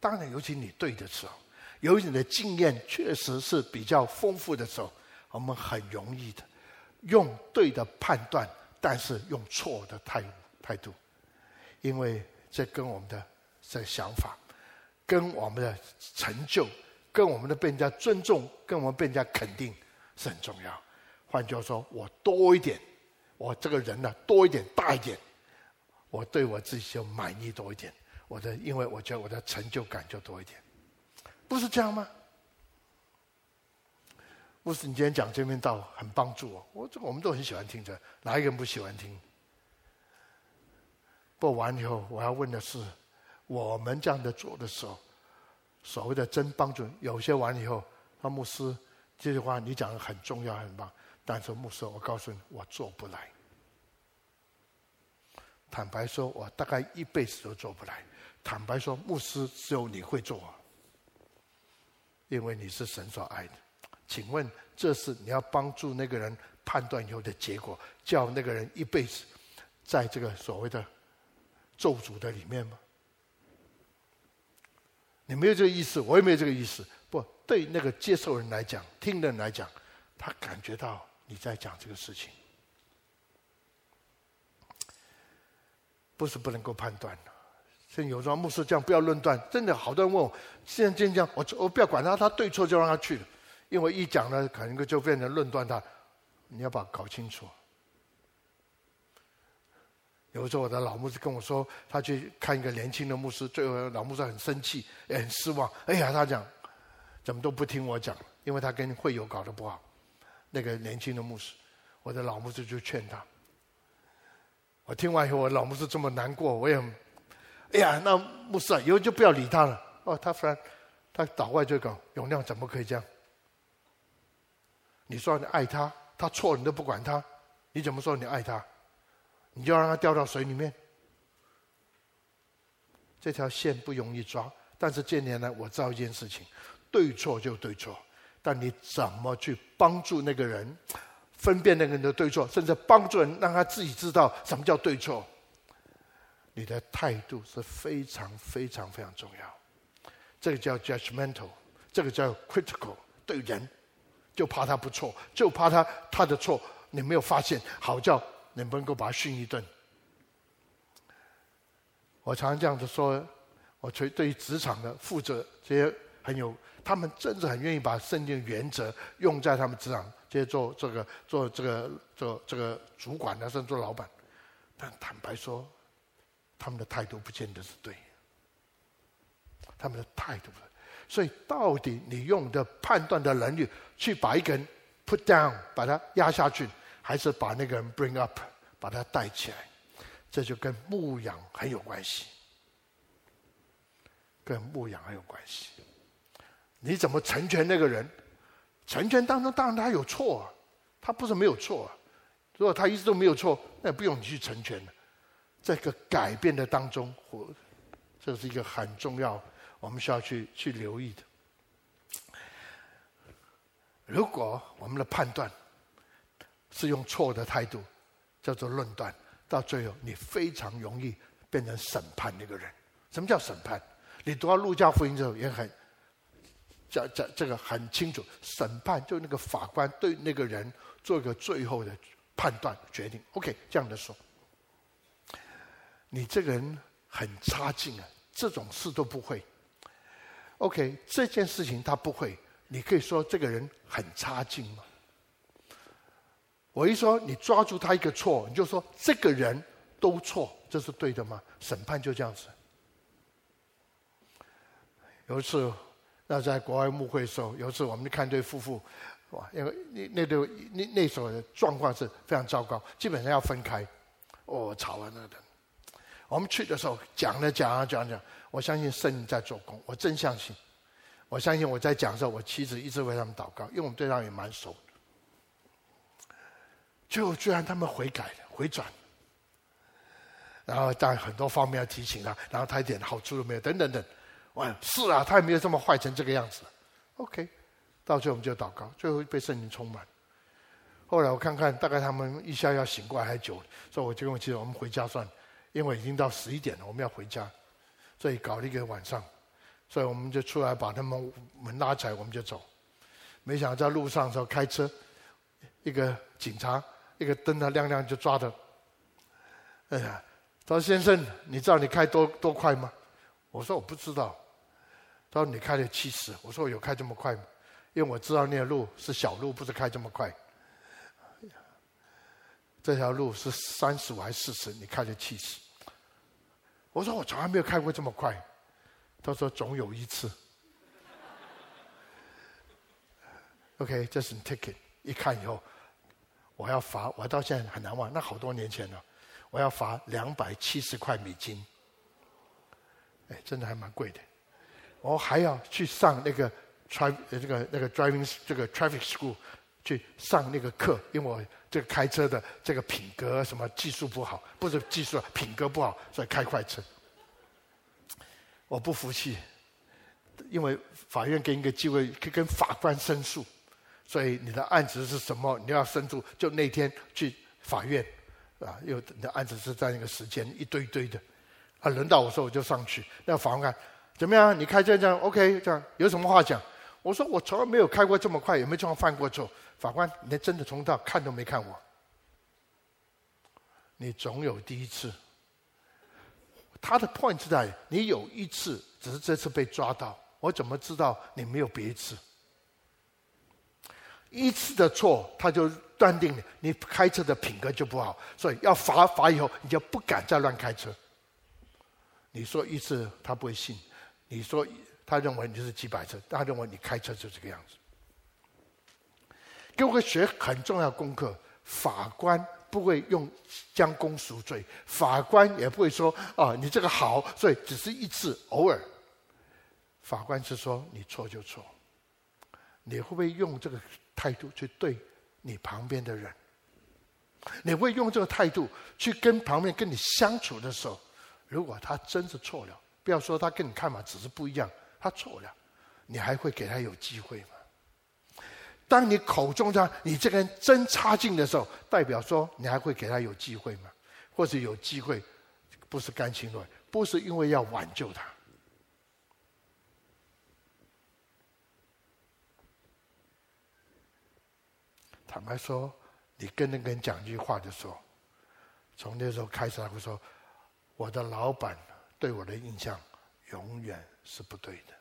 [0.00, 1.38] 当然，尤其你对的时候，
[1.84, 4.90] 由于你的经验确实是比较丰富的时候，
[5.32, 6.42] 我们很容易的
[7.02, 8.48] 用对的判断，
[8.80, 10.24] 但是用错的态
[10.62, 10.94] 态度，
[11.82, 13.22] 因为这跟我们的
[13.60, 14.34] 这想法，
[15.04, 15.78] 跟我们的
[16.16, 16.66] 成就。
[17.12, 19.72] 跟我们的被人家尊重，跟我们被人家肯定
[20.16, 20.82] 是很重要。
[21.28, 22.80] 换句话说，我多一点，
[23.36, 25.16] 我这个人呢多一点、大一点，
[26.10, 27.92] 我对我自己就满意多一点。
[28.26, 30.58] 我的，因为我觉得我的成就感就多一点，
[31.54, 32.08] 不是这样吗？
[34.64, 39.16] 牧师你今天讲这篇道很帮助我，我这个我们都很喜欢听着，哪一个人不喜欢听？
[41.38, 42.84] 播完以后，我要问的是，
[43.46, 44.98] 我们这样的做的时候。
[45.84, 47.84] 所谓的真帮助，有些完以后，
[48.20, 48.76] 那牧师
[49.16, 50.90] 这句话你讲的很重要很棒，
[51.24, 53.30] 但是牧师，我告诉你，我做不来。
[55.70, 58.02] 坦白说，我大概一辈子都做不来。
[58.42, 60.42] 坦白说，牧师只有你会做，
[62.28, 63.52] 因为你是神所爱的。
[64.06, 69.24] 请问，这是你要帮助那个人判断以后的结果，叫那个人一辈子
[69.84, 70.84] 在这个所谓的
[71.76, 72.78] 咒诅的里面吗？
[75.26, 76.86] 你没有这个意思，我也没有这个意思。
[77.08, 79.66] 不，对那个接受人来讲，听的人来讲，
[80.18, 82.30] 他感觉到你在讲这个事情，
[86.16, 87.33] 不是不能够判断的。
[87.94, 90.32] 所以有时候牧师这样不要论断，真的好多人问我，
[90.64, 93.22] 现在这样，我我不要管他，他对错就让他去了，
[93.68, 95.80] 因为一讲呢，可能就变成论断他。
[96.48, 97.46] 你要把搞清楚。
[100.32, 105.70] 有时候我的老牧师跟我说，他去看一个年轻的牧师，最后老牧师很生气，也很失望。
[105.86, 106.44] 哎呀，他讲
[107.22, 109.80] 怎么都不听我讲，因为他跟会友搞得不好。
[110.50, 111.54] 那个年轻的牧师，
[112.02, 113.24] 我的老牧师就劝他。
[114.84, 116.76] 我听完以后，我老牧师这么难过，我也，
[117.74, 119.80] 哎呀，那牧师啊，以后就不要理他了。
[120.04, 120.56] 哦，他突然
[121.12, 123.04] 他倒过来就讲，永亮怎么可以这样？
[125.08, 127.22] 你说你爱他，他错你都不管他，
[127.72, 128.64] 你怎么说你爱他？
[129.54, 130.72] 你就让他掉到水里面，
[133.20, 134.50] 这条线不容易抓。
[134.78, 136.46] 但是这年来，我知道一件事情：
[136.92, 137.98] 对错就对错。
[138.40, 140.76] 但你怎么去帮助那个人
[141.32, 145.26] 分辨那个人的对错，甚至帮助人让他自己知道什么叫对错？
[146.54, 150.10] 你的态度是非常非常非常重要。
[150.40, 151.48] 这个叫 judgmental，
[151.92, 152.96] 这个叫 critical。
[153.26, 153.68] 对人
[154.34, 158.22] 就怕他不错，就怕他他的错你没有发现，好叫。
[158.56, 159.60] 能不能够把他训一顿？
[162.22, 163.20] 我常常这样子说，
[163.80, 174.08] 我对对于职场的负责这些很有，他们真的很愿意把圣经原则用在他们职场，这些做这个做这个做这个主管的，甚至做老板。
[174.76, 175.68] 但坦白说，
[176.58, 177.94] 他们的态度不见得是对，
[179.76, 180.50] 他们的态度。
[181.08, 184.66] 所以，到底你用的判断的能力去把一个人
[185.06, 186.68] put down，把他压下去。
[187.06, 188.40] 还是把那个人 bring up，
[188.80, 189.56] 把他带起来？
[190.30, 192.24] 这就跟牧养很有关系，
[194.42, 195.68] 跟牧养很有关系。
[196.80, 198.08] 你怎么成全那个人？
[198.86, 200.44] 成全当中当然他有错啊，
[200.98, 201.92] 他不是没有错啊。
[202.56, 204.92] 如果他一直都没有错，那也不用你去成全了。
[205.64, 207.48] 这个改变的当中，我
[208.22, 209.42] 这是一个很重要，
[209.80, 211.22] 我们需要去去留意的。
[214.04, 215.50] 如果我们的判断
[216.70, 217.82] 是用错的态度，
[218.42, 219.12] 叫做论断，
[219.48, 221.14] 到最后你非常容易
[221.48, 222.70] 变成审判那个人。
[223.10, 223.80] 什么叫审判？
[224.22, 225.70] 你读到路加福音之后也很，
[226.90, 230.70] 这这这个很清楚，审判就那个法官对那个人
[231.02, 231.96] 做一个最后的。
[232.36, 234.14] 判断决定，OK，这样的说，
[236.14, 239.44] 你这个人很差劲啊，这种事都不会。
[240.58, 244.84] OK，这件事情他不会，你可以说这个人很差劲吗？
[246.72, 249.60] 我一说你抓住他一个错，你就说这个人
[249.98, 251.42] 都错，这是对的吗？
[251.58, 252.46] 审判就这样子。
[255.26, 255.72] 有一次，
[256.28, 258.80] 那在国外牧会的时候，有一次我们看对夫妇。
[259.30, 263.84] 哇因为那那对那那时候的状况是非常糟糕，基本上要分开。
[264.44, 265.36] 哦，吵啊那的。
[266.28, 270.54] 我们去的时候讲了讲啊讲讲，我相信圣灵在做工，我真相信。
[271.28, 274.76] 我相信我在讲的时候，我妻子一直为他们祷告，因为我们对他们也蛮熟。
[277.08, 278.86] 就居然他们悔改了，回转。
[280.64, 284.04] 然后在很多方面要提醒他，然后他一点好处都没有，等等等。
[284.54, 286.62] 哇，是啊，他也没有这么坏成这个样子。
[287.16, 287.48] OK。
[288.04, 290.06] 到最后我们就祷告，最后被圣灵充满。
[291.06, 295.32] 后来我看看，大概他们一下要醒过来还久，所以我就跟我妻子我们回家算了，
[295.74, 297.50] 因为已经到十一点了，我们要回家，
[298.16, 299.22] 所以搞了一个晚上，
[299.88, 302.64] 所以我们就出来把他们门拉起来，我们就走。
[303.42, 304.88] 没想到在路上的时候开车，
[305.82, 306.82] 一个警察
[307.18, 308.52] 一个灯啊亮亮就抓着。
[309.88, 310.22] 哎呀，
[310.64, 312.92] 他说先生，你知道你开多多快吗？
[313.50, 314.34] 我说我不知道。
[315.28, 317.42] 他说你开了七十，我说我有开这么快吗？
[317.94, 320.32] 因为我知道那条路是小路，不是开这么快。
[322.80, 324.72] 这条路是三十五还是四十？
[324.74, 325.58] 你开了七十。
[326.94, 328.40] 我说我从来没有开过这么快。
[329.20, 330.30] 他说总有一次。
[333.78, 334.76] OK，这是 ticket。
[335.02, 335.60] 一看以后，
[336.56, 339.04] 我要罚，我到现在很难忘，那好多年前了。
[339.50, 341.66] 我要罚两百七十块美金。
[343.28, 344.20] 哎，真的还蛮贵的。
[345.00, 346.50] 我还要去上那个。
[346.86, 349.34] trav 这个那个 driving 这个 traffic school
[349.84, 356.82] 去上那个课，因为我这个开车的这个品格什么技术不好，不是技术品格不好，所以开快车。
[358.66, 359.36] 我不服气，
[360.48, 360.76] 因为
[361.08, 363.44] 法院给你个机会，可以跟法官申诉，
[364.06, 365.58] 所以你的案子是什么？
[365.66, 368.04] 你要申诉，就那天去法院，
[368.60, 371.20] 啊，又你的案子是在那个时间一堆堆的，
[371.80, 373.72] 啊，轮到我说我就上去，那法官
[374.16, 374.58] 怎么样？
[374.58, 375.60] 你开车这样 OK？
[375.60, 376.60] 这样有什么话讲？
[377.04, 379.46] 我说我从来没有开过这么快，也没这样犯过错。
[379.78, 381.78] 法官，你真的从头到看都没看我。
[383.98, 385.12] 你总有第一次。
[386.80, 390.18] 他的 point 在你有一次，只是这次被抓到。
[390.40, 392.16] 我怎么知道你没有别一次？
[394.30, 400.90] 一次的错，他就断定你你开车的品格就不好，所以要罚罚以后，你就不敢再乱开车。
[402.30, 403.78] 你说一次，他不会信。
[404.28, 404.66] 你说。
[405.06, 407.76] 他认为你就是几百车，他认为你开车就这个样子。
[409.76, 413.28] 给我个学很重要功课，法官不会用
[413.74, 418.80] 将功赎罪，法官也不会说啊你这个好，所以只是一次偶尔。
[420.02, 421.64] 法官是说你错就错，
[422.82, 423.80] 你会不会用这个
[424.14, 424.96] 态度去对
[425.42, 426.32] 你旁边的人？
[427.62, 430.98] 你会用这个态度去跟旁边跟你相处的时候，
[431.48, 434.70] 如果他真是错了，不要说他跟你看法只是不一样。
[435.04, 435.54] 他错了，
[436.06, 438.42] 你还会给他有机会吗？
[438.88, 443.92] 当你口中讲你这个人真差劲的时候，代表说你还会给他有机会吗？
[444.34, 445.22] 或者有机会，
[445.90, 448.24] 不是甘心乐，不是因为要挽救他。
[455.26, 455.94] 坦白说，
[456.38, 457.98] 你跟那个人讲一句话的时候，
[458.96, 460.18] 从那时候开始，他会说
[460.96, 461.76] ：“我的老板
[462.18, 462.98] 对我的印象
[463.54, 464.94] 永远。”是不对的。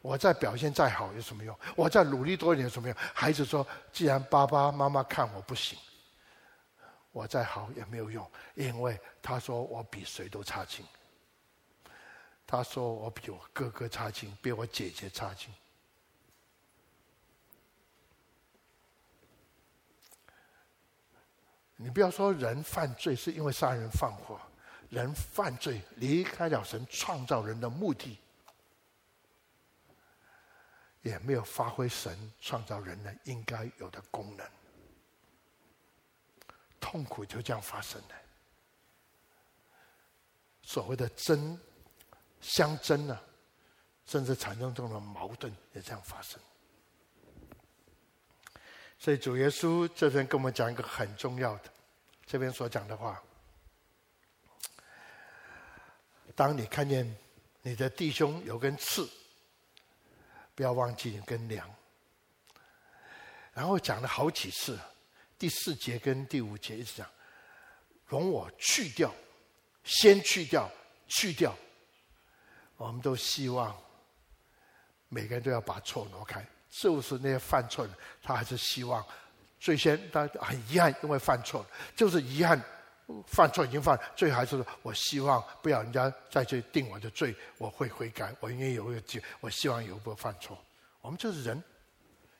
[0.00, 1.58] 我再表现再好有什么用？
[1.74, 2.96] 我再努力多一点有什么用？
[3.12, 5.76] 孩子说：“既然爸爸妈妈看我不行，
[7.10, 8.24] 我再好也没有用，
[8.54, 10.86] 因为他说我比谁都差劲。
[12.46, 15.52] 他说我比我哥哥差劲，比我姐姐差劲。”
[21.74, 24.40] 你不要说人犯罪是因为杀人放火，
[24.92, 28.18] 人犯罪离开了神创造人的目的，
[31.00, 34.46] 也没有发挥神创造人的应该有的功能，
[36.78, 38.14] 痛苦就这样发生了。
[40.62, 41.58] 所谓的争、
[42.42, 43.18] 相争呢，
[44.04, 46.38] 甚至产生这种矛盾，也这样发生。
[48.98, 51.72] 所以主耶稣这边跟我们讲一个很重要的，
[52.26, 53.22] 这边所讲的话：
[56.34, 57.16] 当你看见
[57.62, 59.08] 你的弟兄有根刺，
[60.54, 61.68] 不要忘记有根梁。
[63.52, 64.78] 然后讲了好几次，
[65.38, 67.08] 第四节跟第五节一直讲，
[68.06, 69.14] 容我去掉，
[69.84, 70.70] 先去掉，
[71.06, 71.56] 去掉。
[72.76, 73.76] 我们都希望
[75.08, 76.44] 每个人都要把错挪开。
[76.70, 79.04] 就是那些犯错的，他还是希望
[79.60, 82.58] 最先，他很遗憾，因为犯错了，就是遗憾，
[83.26, 90.56] 犯错已经犯，最后还是我希望不要人家再去定我的罪，我会悔改，我应该有一个机，我希望有不犯错。
[91.00, 91.56] 我们就是人，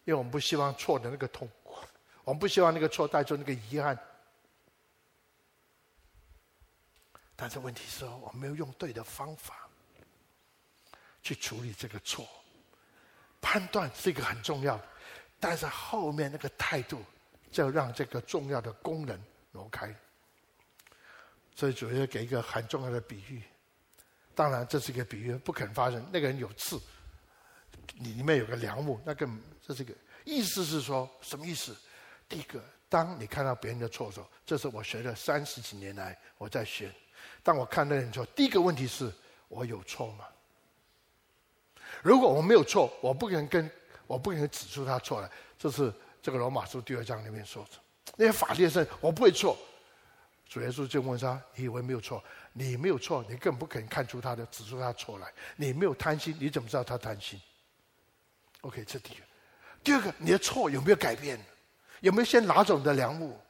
[0.05, 1.75] 因为我们不希望错的那个痛苦，
[2.25, 3.99] 我们不希望那个错带出那个遗憾。
[7.35, 9.69] 但是问题是，我没有用对的方法
[11.23, 12.27] 去处理这个错。
[13.41, 14.85] 判断是一个很重要的，
[15.41, 17.03] 但是后面那个态度，
[17.51, 19.21] 就让这个重要的功能
[19.51, 19.93] 挪开。
[21.55, 23.43] 所以主要给一个很重要的比喻，
[24.35, 26.05] 当然这是一个比喻，不可能发生。
[26.13, 26.81] 那个人有刺，
[27.95, 29.29] 你里面有个梁木，那个
[29.67, 29.93] 这是个
[30.25, 31.77] 意思是说什么意思？
[32.29, 36.91] 第一个，当你看到别人的错的时候，这是我学了三十几年来我在学。
[37.43, 39.13] 当我看那个人错，第一个问题是
[39.49, 40.25] 我有错吗？
[42.03, 43.71] 如果我没有错，我不可能跟
[44.07, 45.31] 我不可能指出他错来。
[45.59, 45.93] 这是
[46.23, 47.71] 这个罗马书第二章里面说的。
[48.17, 49.57] 那些法律上我不会错。
[50.53, 52.23] 主耶稣就问他：“你以为没有错？
[52.53, 55.33] 你没有错，你更不可能看出他的指出他错来。
[55.57, 57.41] 你没有贪心，你怎么知道他贪心
[58.61, 59.23] ？”OK，这第一个。
[59.83, 61.43] 第二个，你的错有没有改变？
[62.01, 63.41] 有没有先拿走你的良木？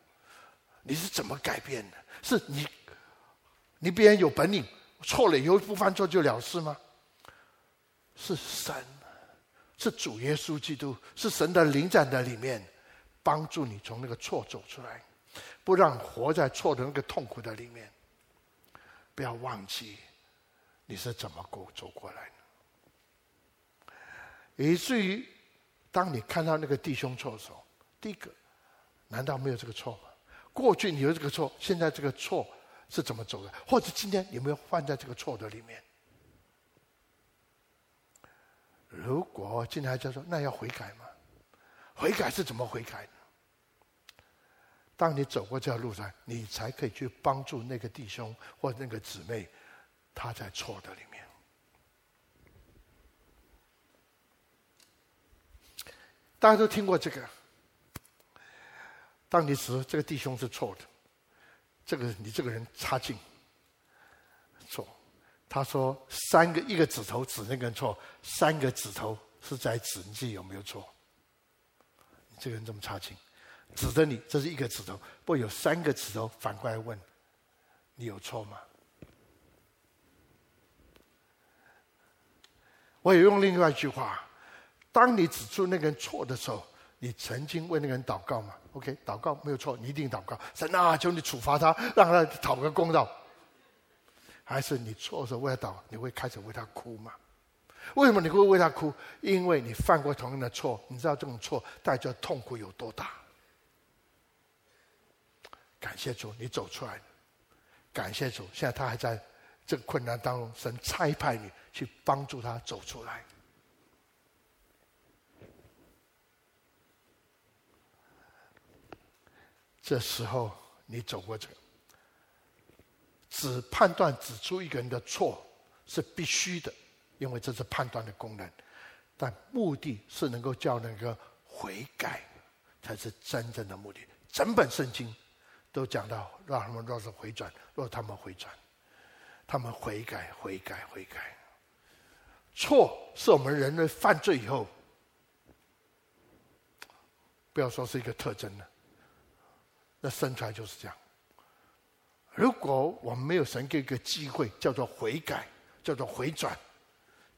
[0.84, 1.96] 你是怎么改变的？
[2.22, 2.68] 是你
[3.80, 4.64] 你别人有本领，
[5.02, 6.76] 错了以后不犯错就了事吗？
[8.14, 8.72] 是神，
[9.76, 12.64] 是主耶稣基督，是神的灵在里面，
[13.24, 15.02] 帮助你从那个错走出来，
[15.64, 17.90] 不让活在错的那个痛苦的里面。
[19.14, 19.98] 不要忘记
[20.86, 22.30] 你是怎么过走过来
[24.56, 25.28] 的，以至于
[25.90, 27.62] 当你看到那个弟兄错的时候，
[28.00, 28.30] 第一个，
[29.08, 30.08] 难道没有这个错吗？
[30.54, 32.46] 过去你有这个错，现在这个错
[32.88, 33.52] 是怎么走的？
[33.66, 35.82] 或者今天有没有犯在这个错的里面？
[38.88, 41.04] 如果今天还在说，那要悔改吗？
[41.94, 43.06] 悔改是怎么悔改？
[44.96, 49.48] 当你走过这条路上，你才可以去帮助那个弟兄或那个姊妹，
[50.14, 51.24] 他在错的里面。
[56.38, 57.28] 大家都听过这个。
[59.28, 60.84] 当你指这个弟兄是错的，
[61.86, 63.16] 这个你这个人差劲。
[64.68, 64.86] 错
[65.48, 70.88] 他说：“三个一个指头指那个人错，三个指头是在指你自己有没有错？
[72.28, 73.14] 你这个人这么差劲，
[73.74, 76.98] 指着你，这是一个指头，不有三个指头反过来问，
[77.94, 78.58] 你有错吗？”
[83.02, 84.20] 我也用另外一句话：
[84.92, 86.64] 当你指出那个人错的时候，
[87.00, 90.38] 你曾经为那个人祷告吗？OK，祷告没有错，你一定祷告。
[90.54, 93.10] 神啊，求你处罚他，让他讨个公道。
[94.44, 97.12] 还是你错的时候为他祷，你会开始为他哭吗？
[97.94, 98.94] 为什么你会为他哭？
[99.20, 103.10] 因为你犯过同样的错，你知道这种错带着痛苦有多大。
[105.82, 107.00] 感谢主，你走出来。
[107.92, 109.20] 感谢主，现在他还在
[109.66, 113.24] 这个困难当中，神差派你去帮助他走出来。
[119.82, 120.56] 这时候
[120.86, 121.54] 你走过这个。
[123.28, 125.44] 只判断指出一个人的错
[125.86, 126.72] 是必须的，
[127.18, 128.48] 因为这是判断的功能。
[129.16, 132.22] 但目的是能够叫那个悔改，
[132.82, 134.00] 才是真正的目的。
[134.30, 135.12] 整本圣经
[135.72, 138.52] 都讲到，让他们若是回转，若他们回转，
[139.46, 141.34] 他们悔改、悔改、悔改。
[142.54, 144.66] 错是我们人类犯罪以后，
[147.54, 148.68] 不要说是一个特征了，
[150.00, 150.94] 那生出来就是这样。
[152.34, 155.46] 如果我们没有神给一个机会，叫做悔改，
[155.82, 156.54] 叫做回转，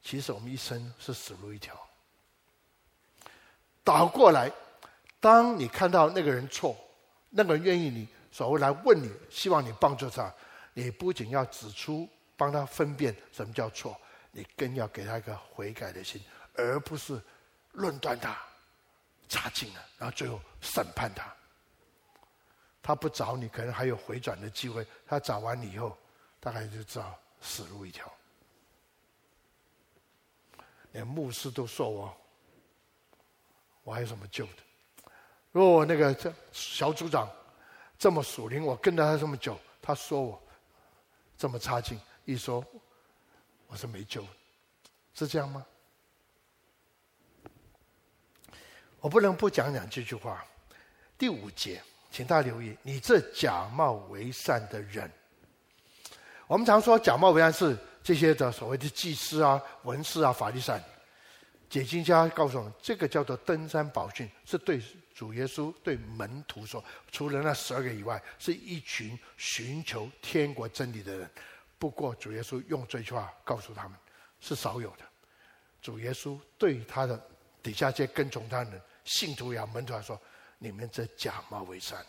[0.01, 1.77] 其实我们一生是死路一条。
[3.83, 4.51] 倒过来，
[5.19, 6.77] 当你看到那个人错，
[7.29, 10.29] 那个人愿意你所谓来问你，希望你帮助他，
[10.73, 12.05] 你不仅要指出
[12.35, 13.97] 帮他分辨什么叫错，
[14.33, 16.21] 你更要给他一个悔改的心，
[16.53, 17.17] 而不是
[17.71, 18.37] 论断他、
[19.29, 21.33] 查禁了，然后最后审判他。
[22.83, 25.97] 他不找你，可能还有回转的机会；他找完你以后，
[26.41, 28.11] 大概就知道死路一条。
[30.91, 32.17] 连牧师都说我，
[33.83, 35.09] 我还有什么救的？
[35.53, 36.13] 如果我那个
[36.51, 37.31] 小组长
[38.05, 40.39] 这么属灵，我跟着他这么久，他说我
[41.35, 42.63] 这么差劲，一说
[43.65, 44.27] 我是没救的，
[45.15, 45.65] 是这样吗？
[48.99, 50.45] 我不能不讲讲这句话。
[51.17, 51.81] 第五节，
[52.11, 55.11] 请大家留意：你这假冒为善的人，
[56.45, 57.75] 我们常说假冒为善是。
[58.03, 60.79] 这些的所谓的祭司啊、文士啊、法利赛，
[61.75, 64.81] 解经家告诉我们，这个叫做登山宝训，是对
[65.13, 71.29] 主耶稣对门徒说，除了那十二个以外，是一群寻求天国真理的人。
[71.77, 73.99] 不过主耶稣用这句话告诉他们，
[74.39, 75.03] 是少有的。
[75.81, 77.21] 主耶稣对他的
[77.61, 80.17] 底下这些跟从他的人、信徒呀、门徒来说，
[80.57, 82.05] 你们这假冒伪善。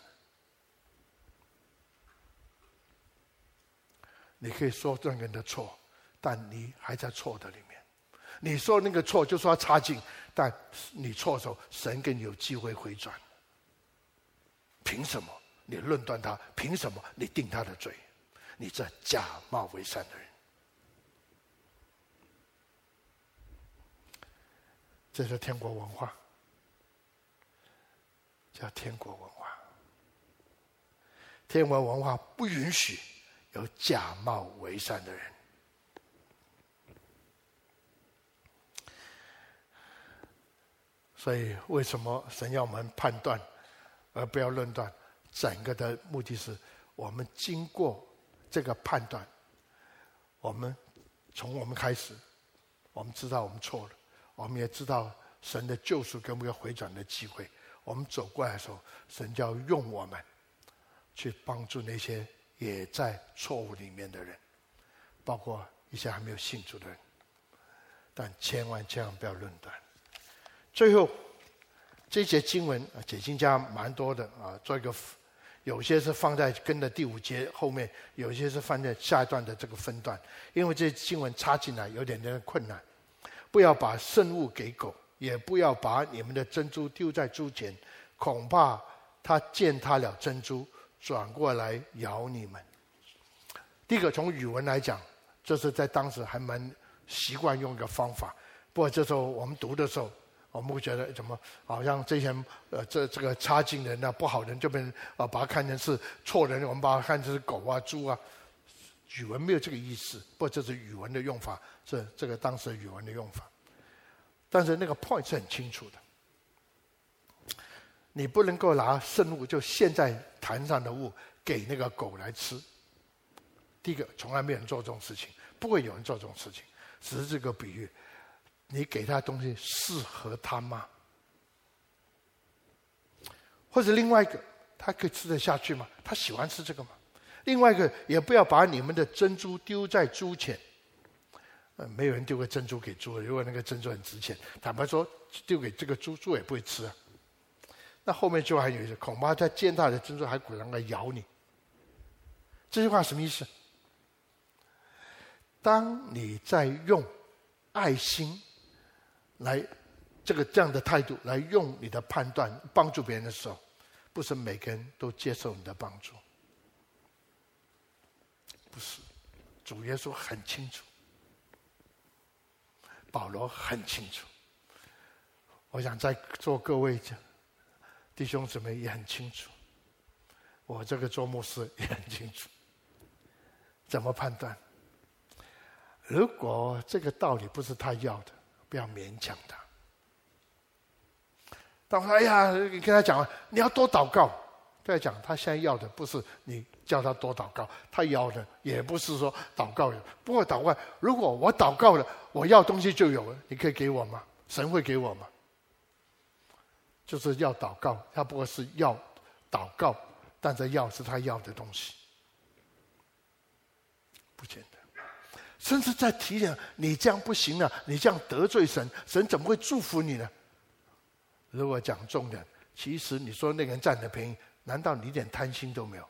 [4.37, 5.77] 你可以说这个人的错。
[6.19, 7.66] 但你还在错的里面，
[8.39, 10.01] 你说那个错就说他差劲，
[10.33, 10.53] 但
[10.91, 13.13] 你错的时候，神给你有机会回转。
[14.83, 15.29] 凭什么
[15.65, 16.39] 你论断他？
[16.55, 17.93] 凭什么你定他的罪？
[18.57, 20.27] 你这假冒为善的人，
[25.13, 26.13] 这是天国文化，
[28.53, 29.47] 叫天国文化。
[31.47, 32.99] 天国文化不允许
[33.53, 35.33] 有假冒为善的人。
[41.27, 43.37] 所以，为什么神要我们判断，
[44.13, 44.89] 而不要论断？
[45.29, 46.57] 整个的目的是，
[46.95, 48.01] 我们经过
[48.49, 49.27] 这个判断，
[50.39, 50.73] 我们
[51.33, 52.13] 从我们开始，
[52.93, 53.93] 我们知道我们错了，
[54.35, 57.45] 我们也知道神的救赎给我们一个回转的机会。
[57.83, 60.17] 我们走过来的时候，神就要用我们
[61.13, 62.25] 去帮助那些
[62.57, 64.33] 也在错误里面的人，
[65.25, 66.97] 包括一些还没有信主的人。
[68.13, 69.75] 但千万千万不要论断。
[70.77, 71.09] 最后，
[72.07, 74.93] 这节经文啊，解经家蛮多的啊，做一个，
[75.63, 80.21] 有些是放在跟的第五节后面，有些是放在下一段的这个分段，
[80.53, 82.79] 因为这些经文插进来有点点困难。
[83.49, 87.75] 不要把圣物给狗，也不要把你们的珍珠丢在猪前，
[88.15, 88.79] 恐怕
[89.23, 90.63] 它践踏了珍珠，
[90.99, 92.63] 转过来咬你们。
[93.87, 95.01] 第一个从语文来讲，
[95.43, 96.71] 这是在当时还蛮
[97.07, 98.35] 习惯用一个方法，
[98.73, 100.11] 不过这时候我们读的时候。
[100.57, 102.35] 我们会觉得怎么好像这些
[102.71, 108.17] 呃这这个差劲人呐、啊、不好人这边啊把他看成是错人，我们把他看成是狗啊猪啊，
[109.17, 113.47] 语文没有这个意思，不过这是语文的用法，这这个当时语文的用法。
[114.49, 117.55] 但是那个 point 是很清楚的，
[118.13, 121.13] 你不能够拿圣物就现在坛上的物
[121.45, 122.59] 给那个狗来吃。
[123.83, 125.29] 第一个，从来没有人做这种事情，
[125.59, 126.63] 不会有人做这种事情，
[126.99, 127.87] 只是这个比喻。
[128.69, 130.85] 你给他的东西适合他吗？
[133.69, 134.43] 或者另外一个，
[134.77, 135.87] 他可以吃得下去吗？
[136.03, 136.89] 他喜欢吃这个吗？
[137.45, 140.59] 另外一个，也不要把你们的珍珠丢在猪前。
[141.77, 145.07] 呃，没有人丢个珍珠给猪，如果那个珍珠很值钱，坦白说，
[145.45, 146.95] 丢给这个猪，猪也不会吃啊。
[148.03, 151.23] 那后面就还有一个，恐怕在践踏的珍珠还可能来咬你。
[152.69, 153.47] 这句话什么意思？
[155.61, 157.01] 当你在用
[157.71, 158.41] 爱心。
[159.37, 159.63] 来，
[160.23, 163.59] 这个这样的态度来用你的判断帮助别人的时候，
[164.11, 166.13] 不是每个人都接受你的帮助。
[168.71, 168.99] 不是，
[169.63, 170.83] 主耶稣很清楚，
[173.11, 174.25] 保罗很清楚。
[175.69, 176.99] 我想在座各位
[178.15, 179.51] 弟兄姊妹也很清楚，
[180.65, 182.49] 我这个做牧师也很清楚，
[183.87, 184.57] 怎么判断？
[186.07, 188.36] 如果这个道理不是他要的。
[188.69, 189.57] 不要勉强他。
[191.87, 194.29] 当他哎呀，你跟他讲，你要多祷告。
[194.83, 199.91] 跟他讲，他现在要的不是你叫他多祷告，他要的也不是说祷告。
[200.23, 204.23] 不过祷告，如果我祷告了，我要东西就有了，你可以给我吗？
[204.47, 205.27] 神会给我吗？
[207.05, 208.97] 就是要祷告，他不过是要
[209.51, 209.93] 祷告，
[210.39, 211.93] 但这要是他要的东西，
[214.37, 214.76] 不简单。
[215.59, 220.29] 甚至在提醒你这样不行了，你这样得罪神，神怎么会祝福你呢？
[221.49, 222.45] 如果讲重点，
[222.75, 226.07] 其实你说那个人占的便宜，难道你一点贪心都没有？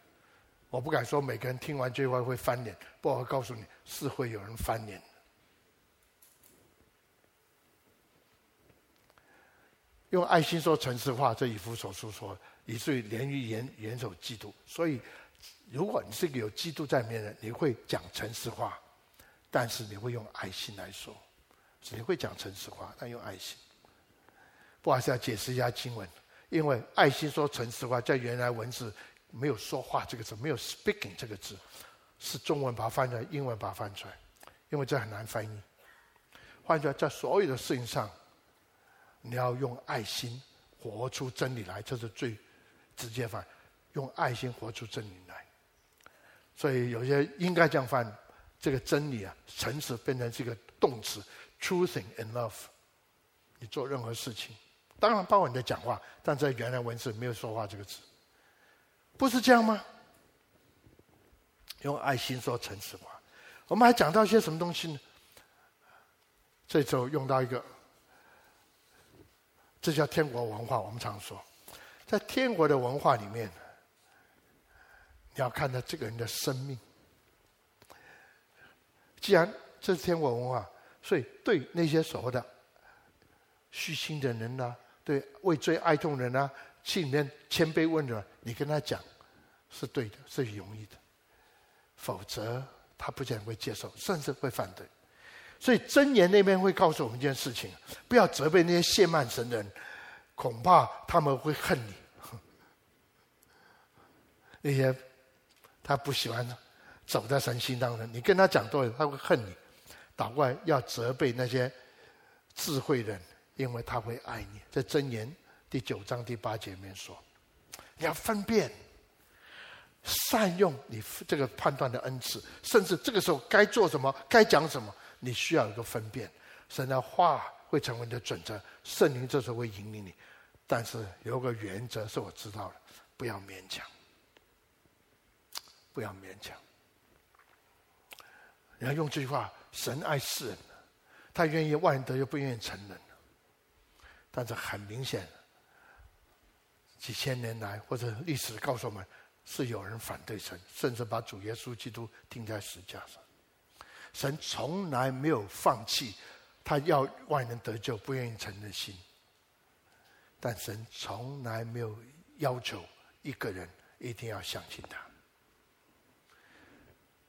[0.70, 5.02] 我不敢说每个人听完这句话会翻脸，不过我告诉你是会有人翻脸。
[10.10, 14.54] 用爱心说诚实话，这以弗所书说，以至于连于严严守基督。
[14.66, 15.02] 所以，
[15.70, 18.80] 如果你是个有基督在里面的，你会讲诚实话，
[19.50, 21.16] 但是你会用爱心来说。
[21.92, 23.58] 你会讲诚实话，但用爱心。
[24.82, 26.08] 不还是要解释一下经文，
[26.50, 28.94] 因为爱心说诚实话，在原来文字
[29.32, 31.58] 没有说话这个字，没有 speaking 这个字，
[32.20, 34.14] 是中文把它翻出来，英文把它翻出来，
[34.70, 35.62] 因为这很难翻译。
[36.64, 38.10] 换句话，在所有的事情上。
[39.20, 40.42] 你要用爱心
[40.80, 42.38] 活出真理来，这是最
[42.96, 43.44] 直接法。
[43.94, 45.46] 用爱心活出真理来，
[46.56, 48.06] 所以有些应该这样翻：
[48.60, 51.24] 这个真理啊，诚实变成这个动词
[51.62, 52.54] ，truthing in love。
[53.60, 54.56] 你做任何事情，
[55.00, 57.98] 当然包括你的讲话，但在原来文字没有说话这个字，
[59.18, 59.84] 不是这样吗？
[61.82, 63.20] 用爱心说诚实话。
[63.68, 65.00] 我们还讲到一些什么东西呢？
[66.68, 67.64] 这周用到一个。
[69.80, 70.80] 这叫天国文化。
[70.80, 71.42] 我们常说，
[72.06, 73.50] 在天国的文化里面，
[75.34, 76.78] 你要看到这个人的生命。
[79.28, 80.66] 既然这是天国文化，
[81.04, 82.42] 所以对那些所谓的
[83.72, 84.74] 虚心的人呐、
[85.04, 86.50] 对为罪哀痛人呐，
[86.82, 89.04] 心里面谦卑温柔，你跟他讲
[89.70, 90.96] 是对的，是容易的。
[91.98, 92.64] 否则，
[92.98, 94.88] 他不见得会接受，甚至会反对。
[95.60, 97.70] 所以箴言那边会告诉我们一件事情：
[98.08, 99.70] 不要责备那些亵慢神的人，
[100.36, 101.94] 恐怕他们会恨你。
[104.62, 104.96] 那些
[105.84, 106.58] 他不喜欢的
[107.08, 109.56] 走在神心当中，你跟他讲多了，他会恨你。
[110.16, 111.72] 倒过来要责备那些
[112.54, 113.22] 智慧人，
[113.56, 114.60] 因为他会爱你。
[114.70, 115.34] 在箴言
[115.70, 117.18] 第九章第八节里面说：
[117.98, 118.72] 你要分辨，
[120.04, 124.94] 善用你这个判断的恩赐，甚至这个时候该做什么，该讲什么。
[125.20, 126.30] 你需要一个分辨，
[126.68, 130.14] 神的话会成为你的准则，圣灵这时候会引领你，
[130.66, 132.76] 但是有个原则是我知道的，
[133.16, 133.86] 不要勉强，
[135.94, 136.58] 不要勉强。
[138.78, 140.58] 你要用这句话：神爱世人，
[141.34, 143.00] 他愿意万人得救，又不愿意成人。
[144.32, 145.28] 但是很明显，
[147.00, 149.06] 几千年来或者历史告诉我们，
[149.46, 153.22] 是有人反对神，甚至把主耶稣基督钉在十字架上。
[154.14, 156.16] 神从来没有放弃
[156.64, 158.96] 他要万人得救、不愿意成的心，
[160.40, 161.98] 但神从来没有
[162.38, 162.84] 要求
[163.22, 163.70] 一个人
[164.00, 165.07] 一定要相信他。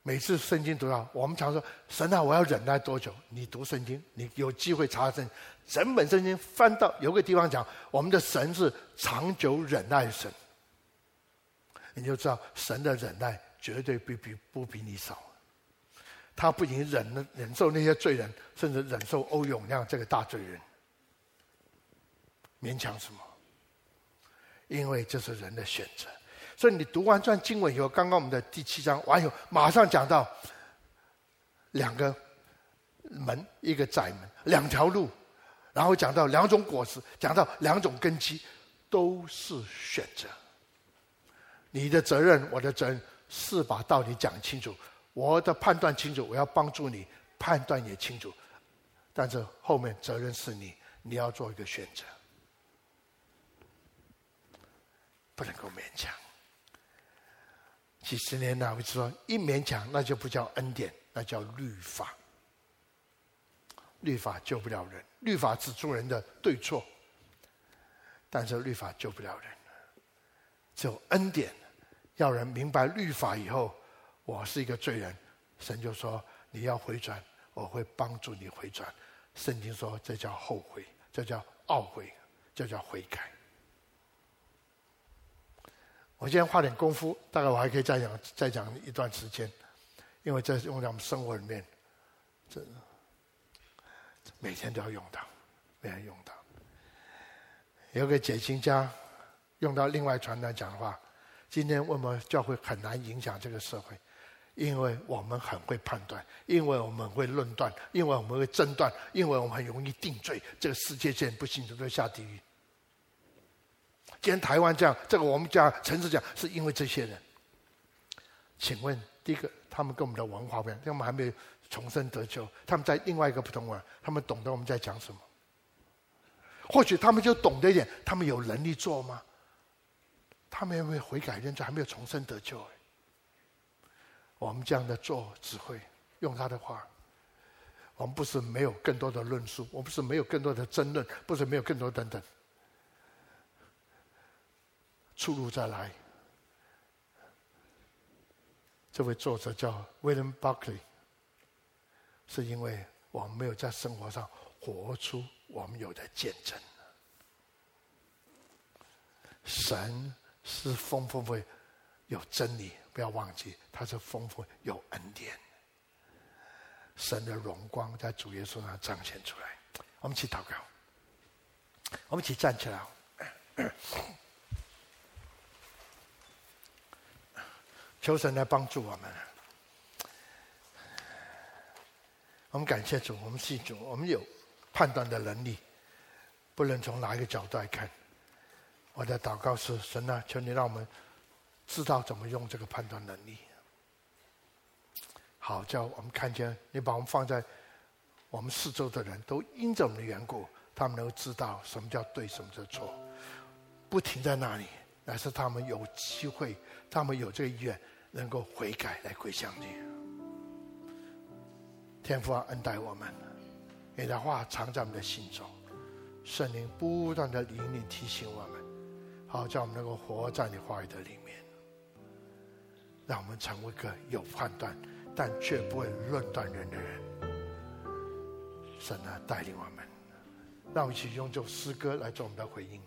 [0.09, 5.28] 每次圣经读到，我们常说：“神啊，我要忍耐多久？”你读圣经，你有机会查证，
[5.66, 10.32] 整本圣经翻到有个地方讲，我们的神是长久忍耐神，
[11.92, 15.22] 你就知道神的忍耐绝对不比不比你少。
[16.34, 20.59] 他不仅忍忍受那些罪人，甚至忍受欧永亮这个大罪人，
[22.62, 23.20] 勉强什么？
[24.68, 26.09] 因为这是人的选择。
[26.59, 30.28] 所以你读完这段经文以后，刚刚我们的第七章完以后，马上讲到
[31.70, 32.12] 两个
[33.04, 35.09] 门，一个窄门，两条路，
[35.72, 38.42] 然后讲到两种果实，讲到两种根基，
[38.90, 40.26] 都是选择。
[41.70, 44.74] 你的责任，我的责任，是把道理讲清楚。
[45.12, 47.06] 我的判断清楚，我要帮助你
[47.38, 48.34] 判断也清楚，
[49.12, 52.02] 但是后面责任是你，你要做一个选择，
[55.36, 56.12] 不能够勉强。
[58.09, 62.14] 几十年来，我说一勉强，那就不叫恩典，那叫律法。
[64.00, 66.82] 律法救不了人，律法指出人的对错，
[68.30, 69.50] 但是律法救不了人，
[70.74, 71.54] 只有恩典，
[72.16, 73.74] 要人明白律法以后。
[74.24, 75.14] 我是一个罪人，
[75.59, 78.90] 神就说你要回转，我会帮助你回转。
[79.34, 80.82] 圣经说这叫后悔，
[81.12, 82.11] 这叫懊悔，
[82.54, 83.30] 这叫悔改。
[86.19, 89.51] 我今天花点功夫，大概我还可以再讲再讲一段时间，
[90.25, 91.64] 因为这用在我们生活里面，
[92.51, 92.61] 这
[94.41, 95.21] 每天都要用到，
[95.81, 96.33] 每天用到。
[97.93, 98.91] 有个解经家
[99.61, 100.99] 用到另外传来讲的话，
[101.49, 103.97] 今天我们教会很难影响这个社会？
[104.55, 110.43] 因为我们很会判断，因为我们会论断，因为我们会争断，因为我们很容易定罪。
[110.59, 112.41] 这个世界线不信就会下地狱。
[114.21, 117.16] 既然台湾这样，这个我们讲城市讲，是因为这些人。
[118.59, 121.33] 请问，第一个，他们跟我们的文化不一样，因为我们还没有
[121.71, 125.21] 重生得救，他们在另外一个不同文，他们懂得我们在讲什么。
[126.69, 129.23] 或许他们就懂得一点，他们有能力做吗？
[130.51, 132.61] 他们有没有悔改认罪，还没有重生得救。
[134.39, 135.81] 我们这样的做只会，
[136.21, 136.87] 用他的话。
[137.97, 142.23] 我们不是没有更多的论述，我们不是没有更多的争论，不是没有更多等等。
[145.19, 145.91] 出路再来。
[148.93, 150.79] 这位作者叫 William Buckley，
[152.29, 154.29] 是因为我们没有在生活上
[154.61, 156.59] 活出我们有的见证。
[159.45, 160.14] 神
[160.45, 161.45] 是丰富会
[162.07, 165.37] 有真理，不要忘记，他是丰富有恩典。
[166.95, 169.59] 神的荣光在主耶稣上彰显出来。
[170.01, 170.57] 我们一起祷告，
[172.09, 172.87] 我们一起站起来。
[178.09, 179.11] 求神来帮助我们。
[182.50, 184.18] 我们感谢主，我们信主，我们有
[184.72, 185.59] 判断的能力，
[186.54, 187.86] 不论从哪一个角度来看。
[188.94, 190.88] 我的祷告是：神啊，求你让我们
[191.66, 193.36] 知道怎么用这个判断能力。
[195.38, 197.44] 好，叫我们看见你把我们放在
[198.30, 202.90] 我们四周的人都因着我们的缘故，他们能够知道什么叫对，什么叫错，
[203.90, 204.64] 不停在那里，
[205.04, 206.56] 乃是他们有机会，
[206.90, 207.78] 他们有这个意愿，
[208.11, 209.66] 能够悔改来归向你，
[212.02, 213.09] 天父啊，恩待我们，
[213.94, 215.46] 你的话藏在我们的心中，
[216.24, 218.64] 圣灵不断的引领提醒我们，
[219.26, 221.36] 好叫我们能够活在你话语的里面，
[223.06, 224.76] 让我们成为一个有判断
[225.14, 227.00] 但却不会论断人的人。
[228.80, 229.86] 神啊，带领我们，
[230.72, 232.80] 让我们一起用这首诗歌来做我们的回应。